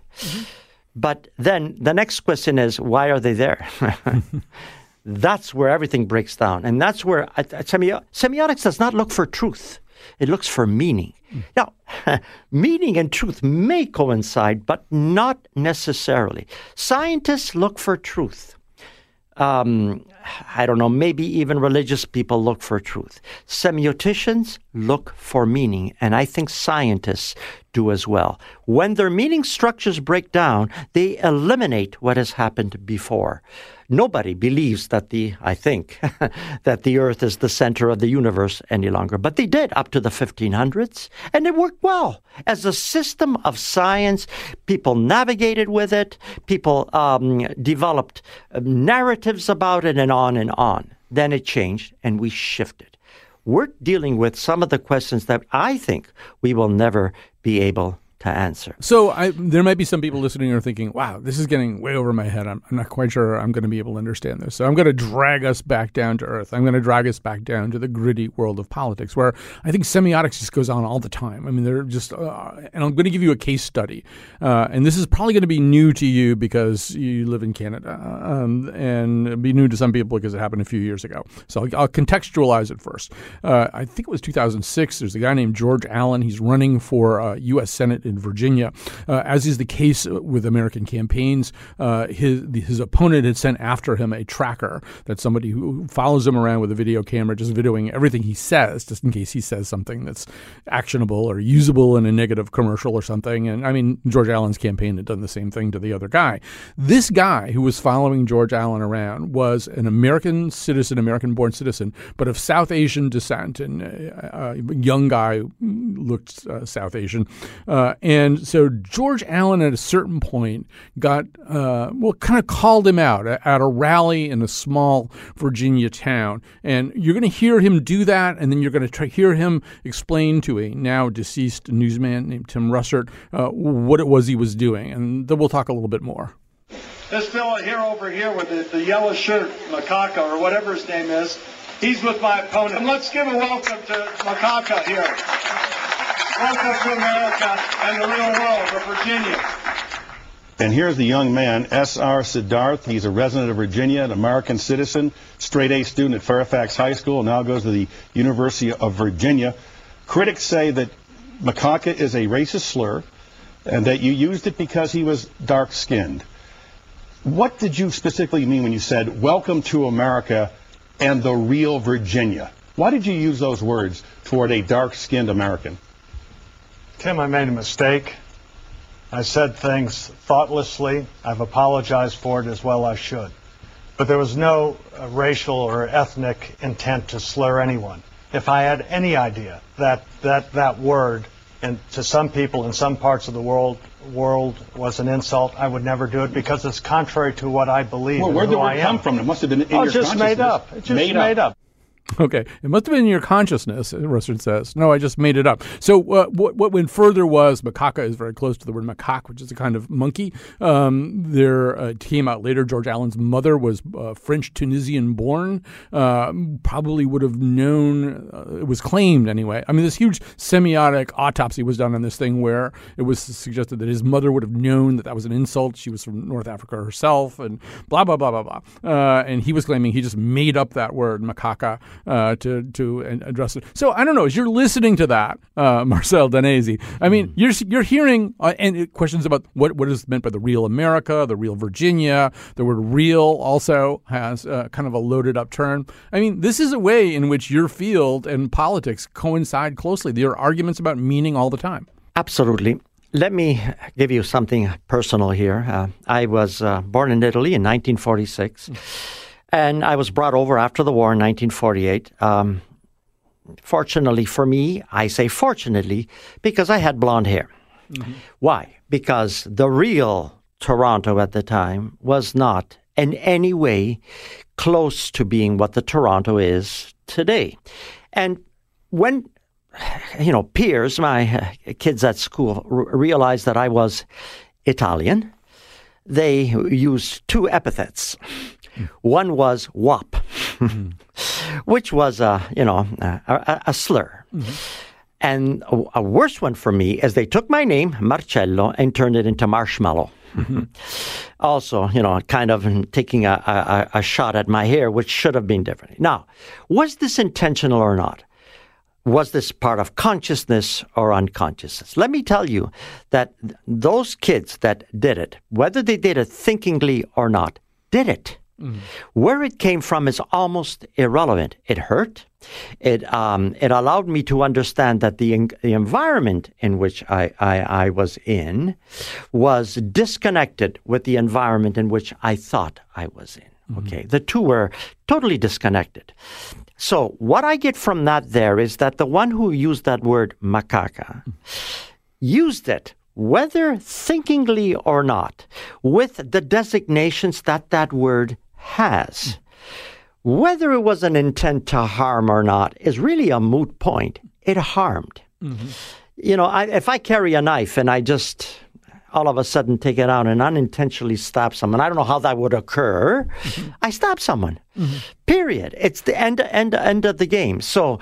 But 0.95 1.29
then 1.37 1.77
the 1.79 1.93
next 1.93 2.21
question 2.21 2.59
is 2.59 2.79
why 2.79 3.09
are 3.09 3.19
they 3.19 3.33
there? 3.33 3.67
that's 5.05 5.53
where 5.53 5.69
everything 5.69 6.05
breaks 6.05 6.35
down. 6.35 6.65
And 6.65 6.81
that's 6.81 7.05
where 7.05 7.23
uh, 7.37 7.43
semio- 7.43 8.03
semiotics 8.13 8.63
does 8.63 8.79
not 8.79 8.93
look 8.93 9.11
for 9.11 9.25
truth, 9.25 9.79
it 10.19 10.29
looks 10.29 10.47
for 10.47 10.67
meaning. 10.67 11.13
Now, 11.55 11.73
meaning 12.51 12.97
and 12.97 13.09
truth 13.11 13.41
may 13.41 13.85
coincide, 13.85 14.65
but 14.65 14.85
not 14.91 15.47
necessarily. 15.55 16.45
Scientists 16.75 17.55
look 17.55 17.79
for 17.79 17.95
truth 17.95 18.57
um, 19.37 20.05
I 20.55 20.65
don't 20.65 20.77
know, 20.77 20.89
maybe 20.89 21.25
even 21.25 21.59
religious 21.59 22.05
people 22.05 22.43
look 22.43 22.61
for 22.61 22.79
truth. 22.79 23.21
Semioticians 23.47 24.59
look 24.73 25.13
for 25.15 25.45
meaning, 25.45 25.93
and 26.01 26.15
I 26.15 26.25
think 26.25 26.49
scientists 26.49 27.35
do 27.73 27.91
as 27.91 28.07
well. 28.07 28.39
When 28.65 28.95
their 28.95 29.09
meaning 29.09 29.43
structures 29.43 29.99
break 29.99 30.31
down, 30.31 30.69
they 30.93 31.17
eliminate 31.19 32.01
what 32.01 32.17
has 32.17 32.31
happened 32.31 32.85
before. 32.85 33.41
Nobody 33.89 34.33
believes 34.33 34.87
that 34.87 35.09
the, 35.09 35.35
I 35.41 35.53
think, 35.53 35.99
that 36.63 36.83
the 36.83 36.97
earth 36.97 37.21
is 37.21 37.37
the 37.37 37.49
center 37.49 37.89
of 37.89 37.99
the 37.99 38.07
universe 38.07 38.61
any 38.69 38.89
longer, 38.89 39.17
but 39.17 39.35
they 39.35 39.45
did 39.45 39.73
up 39.75 39.91
to 39.91 39.99
the 39.99 40.09
1500s, 40.09 41.09
and 41.33 41.45
it 41.45 41.55
worked 41.55 41.83
well. 41.83 42.23
As 42.47 42.63
a 42.63 42.71
system 42.71 43.35
of 43.43 43.59
science, 43.59 44.27
people 44.65 44.95
navigated 44.95 45.67
with 45.67 45.91
it, 45.91 46.17
people 46.45 46.89
um, 46.93 47.39
developed 47.61 48.21
uh, 48.53 48.61
narratives 48.63 49.49
about 49.49 49.83
it, 49.83 49.97
and 49.97 50.10
on 50.11 50.37
and 50.37 50.51
on. 50.51 50.91
Then 51.09 51.33
it 51.33 51.45
changed, 51.45 51.93
and 52.03 52.19
we 52.19 52.29
shifted. 52.29 52.97
We're 53.43 53.69
dealing 53.81 54.17
with 54.17 54.35
some 54.35 54.61
of 54.61 54.69
the 54.69 54.77
questions 54.77 55.25
that 55.25 55.43
I 55.51 55.77
think 55.77 56.11
we 56.41 56.53
will 56.53 56.69
never 56.69 57.11
be 57.41 57.59
able 57.59 57.97
to 58.21 58.29
answer. 58.29 58.75
So 58.79 59.09
I, 59.09 59.31
there 59.31 59.63
might 59.63 59.79
be 59.79 59.85
some 59.85 59.99
people 59.99 60.19
listening 60.19 60.51
who 60.51 60.57
are 60.57 60.61
thinking, 60.61 60.91
"Wow, 60.93 61.19
this 61.19 61.39
is 61.39 61.47
getting 61.47 61.81
way 61.81 61.95
over 61.95 62.13
my 62.13 62.25
head. 62.25 62.45
I'm, 62.45 62.61
I'm 62.69 62.77
not 62.77 62.89
quite 62.89 63.11
sure 63.11 63.35
I'm 63.35 63.51
going 63.51 63.63
to 63.63 63.67
be 63.67 63.79
able 63.79 63.93
to 63.93 63.97
understand 63.97 64.41
this." 64.41 64.53
So 64.53 64.65
I'm 64.65 64.75
going 64.75 64.85
to 64.85 64.93
drag 64.93 65.43
us 65.43 65.63
back 65.63 65.93
down 65.93 66.19
to 66.19 66.25
earth. 66.25 66.53
I'm 66.53 66.61
going 66.61 66.75
to 66.75 66.81
drag 66.81 67.07
us 67.07 67.17
back 67.17 67.43
down 67.43 67.71
to 67.71 67.79
the 67.79 67.87
gritty 67.87 68.27
world 68.29 68.59
of 68.59 68.69
politics, 68.69 69.15
where 69.15 69.33
I 69.63 69.71
think 69.71 69.85
semiotics 69.85 70.37
just 70.37 70.51
goes 70.51 70.69
on 70.69 70.85
all 70.85 70.99
the 70.99 71.09
time. 71.09 71.47
I 71.47 71.51
mean, 71.51 71.63
they're 71.63 71.81
just, 71.81 72.13
uh, 72.13 72.51
and 72.73 72.83
I'm 72.83 72.93
going 72.93 73.05
to 73.05 73.09
give 73.09 73.23
you 73.23 73.31
a 73.31 73.35
case 73.35 73.63
study, 73.63 74.03
uh, 74.39 74.67
and 74.69 74.85
this 74.85 74.97
is 74.97 75.07
probably 75.07 75.33
going 75.33 75.41
to 75.41 75.47
be 75.47 75.59
new 75.59 75.91
to 75.93 76.05
you 76.05 76.35
because 76.35 76.91
you 76.91 77.25
live 77.25 77.41
in 77.41 77.53
Canada, 77.53 77.99
um, 78.21 78.69
and 78.75 79.41
be 79.41 79.51
new 79.51 79.67
to 79.67 79.75
some 79.75 79.91
people 79.91 80.19
because 80.19 80.35
it 80.35 80.39
happened 80.39 80.61
a 80.61 80.65
few 80.65 80.79
years 80.79 81.03
ago. 81.03 81.23
So 81.47 81.61
I'll, 81.61 81.81
I'll 81.81 81.87
contextualize 81.87 82.69
it 82.69 82.79
first. 82.81 83.13
Uh, 83.43 83.67
I 83.73 83.85
think 83.85 84.07
it 84.07 84.11
was 84.11 84.21
2006. 84.21 84.99
There's 84.99 85.15
a 85.15 85.19
guy 85.19 85.33
named 85.33 85.55
George 85.55 85.87
Allen. 85.87 86.21
He's 86.21 86.39
running 86.39 86.79
for 86.79 87.19
uh, 87.19 87.35
U.S. 87.35 87.71
Senate 87.71 88.05
in 88.11 88.19
Virginia. 88.19 88.71
Uh, 89.07 89.23
as 89.25 89.47
is 89.47 89.57
the 89.57 89.65
case 89.65 90.05
with 90.05 90.45
American 90.45 90.85
campaigns, 90.85 91.51
uh, 91.79 92.07
his 92.07 92.43
his 92.53 92.79
opponent 92.79 93.25
had 93.25 93.37
sent 93.37 93.59
after 93.59 93.95
him 93.95 94.13
a 94.13 94.23
tracker 94.23 94.81
that's 95.05 95.23
somebody 95.23 95.49
who 95.49 95.87
follows 95.87 96.27
him 96.27 96.37
around 96.37 96.59
with 96.59 96.71
a 96.71 96.75
video 96.75 97.01
camera, 97.01 97.35
just 97.35 97.53
videoing 97.53 97.91
everything 97.91 98.23
he 98.23 98.33
says, 98.33 98.85
just 98.85 99.03
in 99.03 99.11
case 99.11 99.31
he 99.31 99.41
says 99.41 99.67
something 99.67 100.05
that's 100.05 100.25
actionable 100.67 101.25
or 101.25 101.39
usable 101.39 101.97
in 101.97 102.05
a 102.05 102.11
negative 102.11 102.51
commercial 102.51 102.93
or 102.93 103.01
something. 103.01 103.47
And 103.47 103.65
I 103.65 103.71
mean, 103.71 103.99
George 104.07 104.29
Allen's 104.29 104.57
campaign 104.57 104.97
had 104.97 105.05
done 105.05 105.21
the 105.21 105.27
same 105.27 105.49
thing 105.51 105.71
to 105.71 105.79
the 105.79 105.93
other 105.93 106.07
guy. 106.07 106.39
This 106.77 107.09
guy 107.09 107.51
who 107.51 107.61
was 107.61 107.79
following 107.79 108.25
George 108.25 108.53
Allen 108.53 108.81
around 108.81 109.33
was 109.33 109.67
an 109.67 109.87
American 109.87 110.51
citizen, 110.51 110.97
American 110.97 111.33
born 111.33 111.51
citizen, 111.51 111.93
but 112.17 112.27
of 112.27 112.37
South 112.37 112.71
Asian 112.71 113.09
descent, 113.09 113.59
and 113.59 113.81
uh, 113.81 114.55
a 114.55 114.73
young 114.73 115.07
guy 115.07 115.41
looked 115.61 116.45
uh, 116.47 116.65
South 116.65 116.95
Asian. 116.95 117.27
Uh, 117.67 117.93
and 118.01 118.47
so 118.47 118.69
George 118.69 119.23
Allen 119.27 119.61
at 119.61 119.73
a 119.73 119.77
certain 119.77 120.19
point 120.19 120.67
got, 120.97 121.25
uh, 121.47 121.91
well, 121.93 122.13
kind 122.13 122.39
of 122.39 122.47
called 122.47 122.87
him 122.87 122.97
out 122.97 123.27
at, 123.27 123.61
a 123.61 123.67
rally 123.67 124.29
in 124.29 124.41
a 124.41 124.47
small 124.47 125.11
Virginia 125.35 125.89
town. 125.89 126.41
And 126.63 126.91
you're 126.95 127.13
going 127.13 127.29
to 127.29 127.29
hear 127.29 127.59
him 127.59 127.83
do 127.83 128.03
that, 128.05 128.37
and 128.39 128.51
then 128.51 128.61
you're 128.61 128.71
going 128.71 128.87
to 128.87 129.05
hear 129.05 129.35
him 129.35 129.61
explain 129.83 130.41
to 130.41 130.59
a 130.59 130.69
now 130.69 131.09
deceased 131.09 131.71
newsman 131.71 132.29
named 132.29 132.47
Tim 132.47 132.71
Russert 132.71 133.09
uh, 133.33 133.49
what 133.49 133.99
it 133.99 134.07
was 134.07 134.27
he 134.27 134.35
was 134.35 134.55
doing. 134.55 134.91
And 134.91 135.27
then 135.27 135.37
we'll 135.37 135.49
talk 135.49 135.69
a 135.69 135.73
little 135.73 135.87
bit 135.87 136.01
more. 136.01 136.33
This 137.11 137.27
fellow 137.27 137.57
here 137.57 137.79
over 137.79 138.09
here 138.09 138.33
with 138.33 138.49
the, 138.49 138.63
the 138.77 138.83
yellow 138.83 139.13
shirt, 139.13 139.49
macaca, 139.69 140.19
or 140.19 140.39
whatever 140.39 140.73
his 140.73 140.87
name 140.87 141.09
is, 141.09 141.37
he's 141.81 142.01
with 142.01 142.21
my 142.21 142.39
opponent. 142.39 142.77
And 142.77 142.87
let's 142.87 143.09
give 143.11 143.27
a 143.27 143.37
welcome 143.37 143.79
to 143.87 143.93
macaca 144.23 144.83
here. 144.85 145.40
Welcome 146.41 146.89
to 146.89 146.97
America 146.97 147.59
and 147.83 148.01
the 148.01 148.07
real 148.07 148.31
world 148.31 148.69
of 148.73 148.97
Virginia. 148.97 149.45
And 150.57 150.73
here's 150.73 150.97
the 150.97 151.05
young 151.05 151.35
man, 151.35 151.67
S.R. 151.69 152.21
Siddharth. 152.21 152.83
He's 152.83 153.05
a 153.05 153.11
resident 153.11 153.51
of 153.51 153.57
Virginia, 153.57 154.01
an 154.01 154.11
American 154.11 154.57
citizen, 154.57 155.11
straight 155.37 155.71
A 155.71 155.83
student 155.83 156.15
at 156.15 156.23
Fairfax 156.23 156.75
High 156.75 156.93
School, 156.93 157.21
now 157.21 157.43
goes 157.43 157.61
to 157.61 157.69
the 157.69 157.87
University 158.15 158.73
of 158.73 158.93
Virginia. 158.93 159.53
Critics 160.07 160.41
say 160.41 160.71
that 160.71 160.89
macaca 161.43 161.93
is 161.93 162.15
a 162.15 162.25
racist 162.25 162.61
slur 162.61 163.03
and 163.63 163.85
that 163.85 163.99
you 163.99 164.11
used 164.11 164.47
it 164.47 164.57
because 164.57 164.91
he 164.91 165.03
was 165.03 165.25
dark 165.45 165.71
skinned. 165.71 166.23
What 167.23 167.59
did 167.59 167.77
you 167.77 167.91
specifically 167.91 168.47
mean 168.47 168.63
when 168.63 168.73
you 168.73 168.79
said, 168.79 169.21
Welcome 169.21 169.61
to 169.63 169.85
America 169.85 170.51
and 170.99 171.21
the 171.21 171.35
real 171.35 171.77
Virginia? 171.77 172.51
Why 172.75 172.89
did 172.89 173.05
you 173.05 173.13
use 173.13 173.37
those 173.37 173.61
words 173.61 174.03
toward 174.23 174.51
a 174.51 174.63
dark 174.63 174.95
skinned 174.95 175.29
American? 175.29 175.77
Tim, 177.01 177.19
I 177.19 177.25
made 177.25 177.47
a 177.47 177.51
mistake. 177.51 178.13
I 179.11 179.23
said 179.23 179.55
things 179.55 180.05
thoughtlessly. 180.07 181.07
I've 181.25 181.41
apologized 181.41 182.15
for 182.17 182.41
it 182.41 182.45
as 182.45 182.63
well 182.63 182.85
I 182.85 182.93
should. 182.93 183.31
But 183.97 184.07
there 184.07 184.19
was 184.19 184.37
no 184.37 184.77
uh, 184.95 185.07
racial 185.07 185.55
or 185.55 185.87
ethnic 185.87 186.57
intent 186.61 187.07
to 187.07 187.19
slur 187.19 187.59
anyone. 187.59 188.03
If 188.33 188.49
I 188.49 188.61
had 188.61 188.85
any 188.87 189.15
idea 189.15 189.63
that 189.79 190.05
that, 190.21 190.53
that 190.53 190.77
word 190.77 191.25
and 191.63 191.79
to 191.93 192.03
some 192.03 192.29
people 192.29 192.67
in 192.67 192.73
some 192.73 192.97
parts 192.97 193.27
of 193.27 193.33
the 193.33 193.41
world 193.41 193.79
world 194.13 194.63
was 194.75 194.99
an 194.99 195.07
insult, 195.07 195.55
I 195.57 195.67
would 195.67 195.83
never 195.83 196.05
do 196.05 196.23
it 196.25 196.33
because 196.35 196.65
it's 196.65 196.81
contrary 196.81 197.33
to 197.35 197.49
what 197.49 197.67
I 197.67 197.81
believe 197.81 198.21
Well, 198.21 198.31
where 198.31 198.45
who 198.45 198.51
did 198.51 198.59
the 198.59 198.61
I 198.63 198.75
am. 198.75 198.85
come 198.85 198.99
from? 198.99 199.17
It 199.17 199.25
must 199.25 199.41
have 199.41 199.49
been 199.49 199.63
in 199.63 199.73
oh, 199.73 199.83
your 199.85 199.91
just 199.91 200.15
made 200.15 200.39
up. 200.39 200.71
It 200.71 200.83
just 200.83 200.91
Made 200.91 201.15
made, 201.15 201.39
up. 201.39 201.53
up. 201.53 201.57
Okay, 202.19 202.45
it 202.61 202.69
must 202.69 202.85
have 202.85 202.95
been 202.95 203.05
your 203.05 203.21
consciousness. 203.21 203.93
Russert 203.93 204.41
says, 204.41 204.75
"No, 204.75 204.91
I 204.91 204.97
just 204.97 205.17
made 205.17 205.37
it 205.37 205.47
up." 205.47 205.63
So 205.79 205.99
uh, 206.13 206.25
what 206.27 206.55
what 206.55 206.71
went 206.71 206.89
further 206.89 207.25
was 207.25 207.61
macaca 207.61 208.07
is 208.07 208.15
very 208.15 208.33
close 208.33 208.57
to 208.59 208.65
the 208.65 208.71
word 208.71 208.83
macaque, 208.83 209.27
which 209.27 209.41
is 209.41 209.51
a 209.51 209.55
kind 209.55 209.75
of 209.75 209.89
monkey. 209.89 210.33
Um, 210.59 211.23
there 211.25 211.77
uh, 211.79 211.93
came 211.99 212.27
out 212.27 212.43
later. 212.43 212.63
George 212.63 212.87
Allen's 212.87 213.17
mother 213.17 213.57
was 213.57 213.81
uh, 213.97 214.13
French 214.13 214.53
Tunisian 214.53 215.13
born. 215.13 215.63
Uh, 215.91 216.33
probably 216.63 217.05
would 217.05 217.21
have 217.21 217.37
known. 217.37 218.29
Uh, 218.33 218.57
it 218.57 218.67
was 218.67 218.81
claimed 218.81 219.27
anyway. 219.27 219.63
I 219.67 219.71
mean, 219.71 219.85
this 219.85 219.95
huge 219.95 220.19
semiotic 220.37 221.11
autopsy 221.15 221.63
was 221.63 221.77
done 221.77 221.95
on 221.95 222.01
this 222.01 222.17
thing 222.17 222.41
where 222.41 222.71
it 222.97 223.03
was 223.03 223.19
suggested 223.19 223.79
that 223.79 223.87
his 223.87 224.03
mother 224.03 224.31
would 224.31 224.43
have 224.43 224.55
known 224.55 224.97
that 224.97 225.03
that 225.03 225.15
was 225.15 225.25
an 225.25 225.31
insult. 225.31 225.77
She 225.77 225.89
was 225.89 226.03
from 226.03 226.27
North 226.27 226.47
Africa 226.47 226.75
herself, 226.75 227.39
and 227.39 227.59
blah 227.87 228.03
blah 228.03 228.17
blah 228.17 228.31
blah 228.31 228.43
blah. 228.43 228.61
Uh, 228.83 229.23
and 229.25 229.41
he 229.41 229.53
was 229.53 229.65
claiming 229.65 229.91
he 229.91 230.01
just 230.01 230.17
made 230.17 230.57
up 230.57 230.73
that 230.73 230.93
word 230.93 231.21
macaca 231.21 231.79
uh, 232.07 232.35
to 232.37 232.63
to 232.73 233.01
address 233.01 233.55
it. 233.55 233.63
So 233.73 233.91
I 233.91 234.03
don't 234.03 234.15
know. 234.15 234.25
As 234.25 234.35
you're 234.35 234.49
listening 234.49 234.95
to 234.97 235.07
that, 235.07 235.39
uh, 235.57 235.85
Marcel 235.91 236.29
Danesi, 236.29 236.81
I 236.99 237.09
mean, 237.09 237.29
mm. 237.29 237.33
you're 237.35 237.51
you're 237.67 237.83
hearing 237.83 238.33
uh, 238.39 238.53
and 238.59 238.91
questions 238.93 239.25
about 239.25 239.45
what 239.53 239.73
what 239.73 239.89
is 239.89 240.07
meant 240.07 240.23
by 240.23 240.29
the 240.29 240.39
real 240.39 240.65
America, 240.65 241.25
the 241.27 241.35
real 241.35 241.55
Virginia. 241.55 242.31
The 242.55 242.65
word 242.65 242.79
"real" 242.79 243.21
also 243.21 244.01
has 244.05 244.45
uh, 244.45 244.69
kind 244.71 244.87
of 244.87 244.93
a 244.93 244.99
loaded 244.99 245.37
up 245.37 245.49
turn. 245.49 245.85
I 246.11 246.19
mean, 246.19 246.41
this 246.41 246.59
is 246.59 246.73
a 246.73 246.79
way 246.79 247.13
in 247.13 247.29
which 247.29 247.51
your 247.51 247.67
field 247.67 248.27
and 248.27 248.51
politics 248.51 249.07
coincide 249.07 249.75
closely. 249.75 250.11
There 250.11 250.29
are 250.29 250.37
arguments 250.37 250.79
about 250.79 250.97
meaning 250.97 251.35
all 251.35 251.49
the 251.49 251.57
time. 251.57 251.87
Absolutely. 252.15 252.79
Let 253.13 253.33
me 253.33 253.61
give 253.97 254.09
you 254.09 254.23
something 254.23 254.69
personal 254.87 255.31
here. 255.31 255.65
Uh, 255.67 255.87
I 256.07 256.27
was 256.27 256.61
uh, 256.61 256.81
born 256.81 257.11
in 257.11 257.23
Italy 257.23 257.53
in 257.53 257.61
1946. 257.61 258.69
Mm. 258.69 259.20
And 259.51 259.83
I 259.83 259.95
was 259.95 260.09
brought 260.09 260.33
over 260.33 260.57
after 260.57 260.83
the 260.83 260.93
war 260.93 261.11
in 261.13 261.19
1948. 261.19 262.11
Um, 262.21 262.61
fortunately 263.61 264.25
for 264.25 264.45
me, 264.45 264.81
I 264.91 265.07
say 265.07 265.27
fortunately, 265.27 266.07
because 266.41 266.69
I 266.69 266.77
had 266.77 266.99
blonde 266.99 267.27
hair. 267.27 267.49
Mm-hmm. 267.91 268.13
Why? 268.39 268.77
Because 268.89 269.47
the 269.49 269.69
real 269.69 270.41
Toronto 270.59 271.19
at 271.19 271.31
the 271.31 271.43
time 271.43 271.97
was 272.01 272.35
not 272.35 272.77
in 272.95 273.13
any 273.15 273.53
way 273.53 273.99
close 274.57 275.11
to 275.11 275.25
being 275.25 275.57
what 275.57 275.73
the 275.73 275.81
Toronto 275.81 276.37
is 276.37 276.93
today. 277.07 277.57
And 278.13 278.39
when 278.89 279.27
you 280.19 280.31
know 280.31 280.43
peers, 280.43 280.99
my 280.99 281.57
kids 281.79 282.03
at 282.03 282.17
school, 282.17 282.65
r- 282.69 282.95
realized 282.95 283.45
that 283.45 283.57
I 283.57 283.69
was 283.69 284.05
Italian, 284.65 285.33
they 286.05 286.43
used 286.43 287.27
two 287.27 287.49
epithets. 287.49 288.17
One 289.01 289.35
was 289.35 289.69
WOP, 289.73 290.15
which 291.65 291.91
was 291.93 292.19
a 292.19 292.41
you 292.55 292.65
know 292.65 292.87
a, 293.01 293.61
a, 293.67 293.73
slur. 293.73 294.25
And 295.19 295.63
a, 295.71 295.83
a, 295.95 296.01
worse 296.01 296.41
one 296.41 296.55
for 296.55 296.71
me 296.71 296.99
is 297.01 297.13
they 297.13 297.27
took 297.27 297.49
my 297.49 297.63
name 297.63 297.95
Marcello 297.99 298.73
and 298.77 298.95
turned 298.95 299.15
it 299.15 299.27
into 299.27 299.45
Marshmallow. 299.45 300.09
Mm-hmm. 300.35 300.63
also, 301.41 301.89
you 301.89 302.01
know, 302.01 302.21
kind 302.21 302.51
of 302.51 302.91
taking 302.91 303.25
a, 303.25 303.43
a, 303.45 303.99
a 303.99 304.01
shot 304.01 304.33
at 304.33 304.47
my 304.47 304.63
hair, 304.63 304.89
which 304.89 305.09
should 305.09 305.35
have 305.35 305.45
been 305.45 305.61
different. 305.61 305.99
Now, 305.99 306.25
was 306.69 306.95
this 306.95 307.19
intentional 307.19 307.81
or 307.81 307.97
not? 307.97 308.23
was 309.05 309.31
this 309.31 309.51
part 309.51 309.79
of 309.79 309.95
consciousness 309.95 310.83
or 310.95 311.13
unconsciousness? 311.13 311.97
Let 311.97 312.11
me 312.11 312.21
tell 312.21 312.49
you 312.49 312.71
that 313.09 313.33
those 313.67 314.15
kids 314.15 314.57
that 314.57 314.83
did 314.99 315.17
it, 315.17 315.37
whether 315.49 315.81
they 315.81 315.97
did 315.97 316.17
it 316.17 316.27
thinkingly 316.27 317.03
or 317.15 317.29
not, 317.29 317.59
did 317.89 318.07
it. 318.07 318.37
Mm. 318.61 318.77
Where 319.13 319.43
it 319.43 319.59
came 319.59 319.81
from 319.81 320.07
is 320.07 320.21
almost 320.31 320.85
irrelevant. 320.95 321.55
It 321.65 321.77
hurt. 321.77 322.25
It 322.79 323.11
um, 323.13 323.55
it 323.59 323.71
allowed 323.71 324.07
me 324.07 324.23
to 324.23 324.43
understand 324.43 325.01
that 325.01 325.17
the 325.17 325.49
the 325.61 325.73
environment 325.73 326.53
in 326.59 326.77
which 326.79 327.03
I, 327.09 327.31
I, 327.39 327.85
I 327.85 327.89
was 327.89 328.17
in 328.25 328.75
was 329.31 329.75
disconnected 329.75 330.79
with 330.85 331.03
the 331.03 331.17
environment 331.17 331.77
in 331.77 331.89
which 331.89 332.13
I 332.23 332.35
thought 332.35 332.79
I 332.95 333.07
was 333.07 333.37
in. 333.37 333.43
Mm-hmm. 333.43 333.87
Okay, 333.87 334.03
the 334.05 334.19
two 334.19 334.41
were 334.41 334.71
totally 335.07 335.37
disconnected. 335.37 336.13
So 336.77 337.09
what 337.19 337.43
I 337.43 337.57
get 337.57 337.77
from 337.77 338.05
that 338.05 338.31
there 338.31 338.59
is 338.59 338.77
that 338.77 338.97
the 338.97 339.05
one 339.05 339.29
who 339.29 339.51
used 339.51 339.83
that 339.85 340.01
word 340.03 340.35
macaca 340.41 341.23
used 342.19 342.67
it 342.67 342.95
whether 343.13 343.77
thinkingly 343.77 344.75
or 344.75 345.03
not, 345.03 345.45
with 345.83 346.31
the 346.31 346.41
designations 346.41 347.41
that 347.43 347.69
that 347.69 347.91
word 347.93 348.37
has. 348.61 349.37
Whether 350.23 350.71
it 350.71 350.81
was 350.81 351.03
an 351.03 351.15
intent 351.15 351.65
to 351.67 351.81
harm 351.85 352.29
or 352.29 352.43
not 352.43 352.77
is 352.79 352.99
really 352.99 353.31
a 353.31 353.39
moot 353.39 353.79
point. 353.79 354.19
It 354.43 354.57
harmed. 354.57 355.21
Mm-hmm. 355.43 355.67
You 356.17 356.37
know, 356.37 356.45
I, 356.45 356.65
if 356.65 356.87
I 356.87 356.99
carry 356.99 357.33
a 357.33 357.41
knife 357.41 357.77
and 357.77 357.89
I 357.89 358.01
just 358.01 358.59
all 359.13 359.27
of 359.27 359.37
a 359.37 359.43
sudden 359.43 359.77
take 359.77 359.97
it 359.97 360.09
out 360.09 360.27
and 360.27 360.41
unintentionally 360.41 361.17
stab 361.17 361.53
someone, 361.53 361.81
I 361.81 361.87
don't 361.87 361.97
know 361.97 362.03
how 362.03 362.19
that 362.19 362.37
would 362.37 362.53
occur. 362.53 363.27
Mm-hmm. 363.41 363.71
I 363.81 363.89
stab 363.89 364.19
someone. 364.19 364.59
Mm-hmm. 364.77 364.97
Period. 365.25 365.75
It's 365.77 366.01
the 366.01 366.17
end, 366.17 366.39
end, 366.39 366.75
end 366.75 367.05
of 367.05 367.17
the 367.17 367.25
game. 367.25 367.59
So 367.59 367.99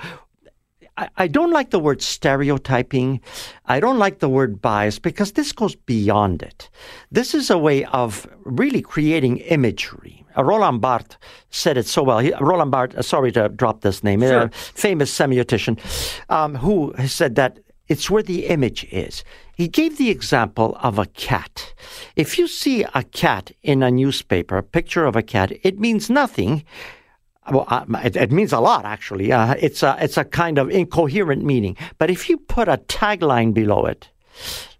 I, 1.16 1.28
don't 1.28 1.50
like 1.50 1.70
the 1.70 1.78
word 1.78 2.02
stereotyping. 2.02 3.20
I 3.66 3.80
don't 3.80 3.98
like 3.98 4.18
the 4.18 4.28
word 4.28 4.60
bias 4.60 4.98
because 4.98 5.32
this 5.32 5.52
goes 5.52 5.74
beyond 5.74 6.42
it. 6.42 6.68
This 7.10 7.34
is 7.34 7.50
a 7.50 7.58
way 7.58 7.84
of 7.86 8.26
really 8.44 8.82
creating 8.82 9.38
imagery. 9.38 10.19
Uh, 10.36 10.44
Roland 10.44 10.80
Barthes 10.80 11.16
said 11.50 11.76
it 11.76 11.86
so 11.86 12.02
well. 12.02 12.18
He, 12.18 12.32
Roland 12.40 12.70
Barthes, 12.70 12.96
uh, 12.96 13.02
sorry 13.02 13.32
to 13.32 13.48
drop 13.48 13.80
this 13.80 14.02
name, 14.04 14.20
sure. 14.20 14.42
a 14.42 14.50
famous 14.50 15.16
semiotician, 15.16 15.78
um, 16.28 16.54
who 16.56 16.94
said 17.06 17.34
that 17.36 17.58
it's 17.88 18.08
where 18.08 18.22
the 18.22 18.46
image 18.46 18.84
is. 18.92 19.24
He 19.54 19.66
gave 19.68 19.98
the 19.98 20.10
example 20.10 20.78
of 20.80 20.98
a 20.98 21.06
cat. 21.06 21.74
If 22.16 22.38
you 22.38 22.46
see 22.46 22.84
a 22.94 23.02
cat 23.02 23.50
in 23.62 23.82
a 23.82 23.90
newspaper, 23.90 24.56
a 24.56 24.62
picture 24.62 25.04
of 25.04 25.16
a 25.16 25.22
cat, 25.22 25.52
it 25.62 25.78
means 25.78 26.08
nothing 26.08 26.64
well, 27.50 27.64
uh, 27.68 27.84
it, 28.04 28.16
it, 28.16 28.30
means 28.30 28.52
a 28.52 28.60
lot, 28.60 28.84
actually. 28.84 29.32
Uh, 29.32 29.54
it's 29.58 29.82
a 29.82 29.96
it's 30.00 30.16
a 30.16 30.24
kind 30.24 30.58
of 30.58 30.70
incoherent 30.70 31.42
meaning. 31.44 31.76
But 31.98 32.10
if 32.10 32.28
you 32.28 32.36
put 32.36 32.68
a 32.68 32.76
tagline 32.76 33.54
below 33.54 33.86
it, 33.86 34.08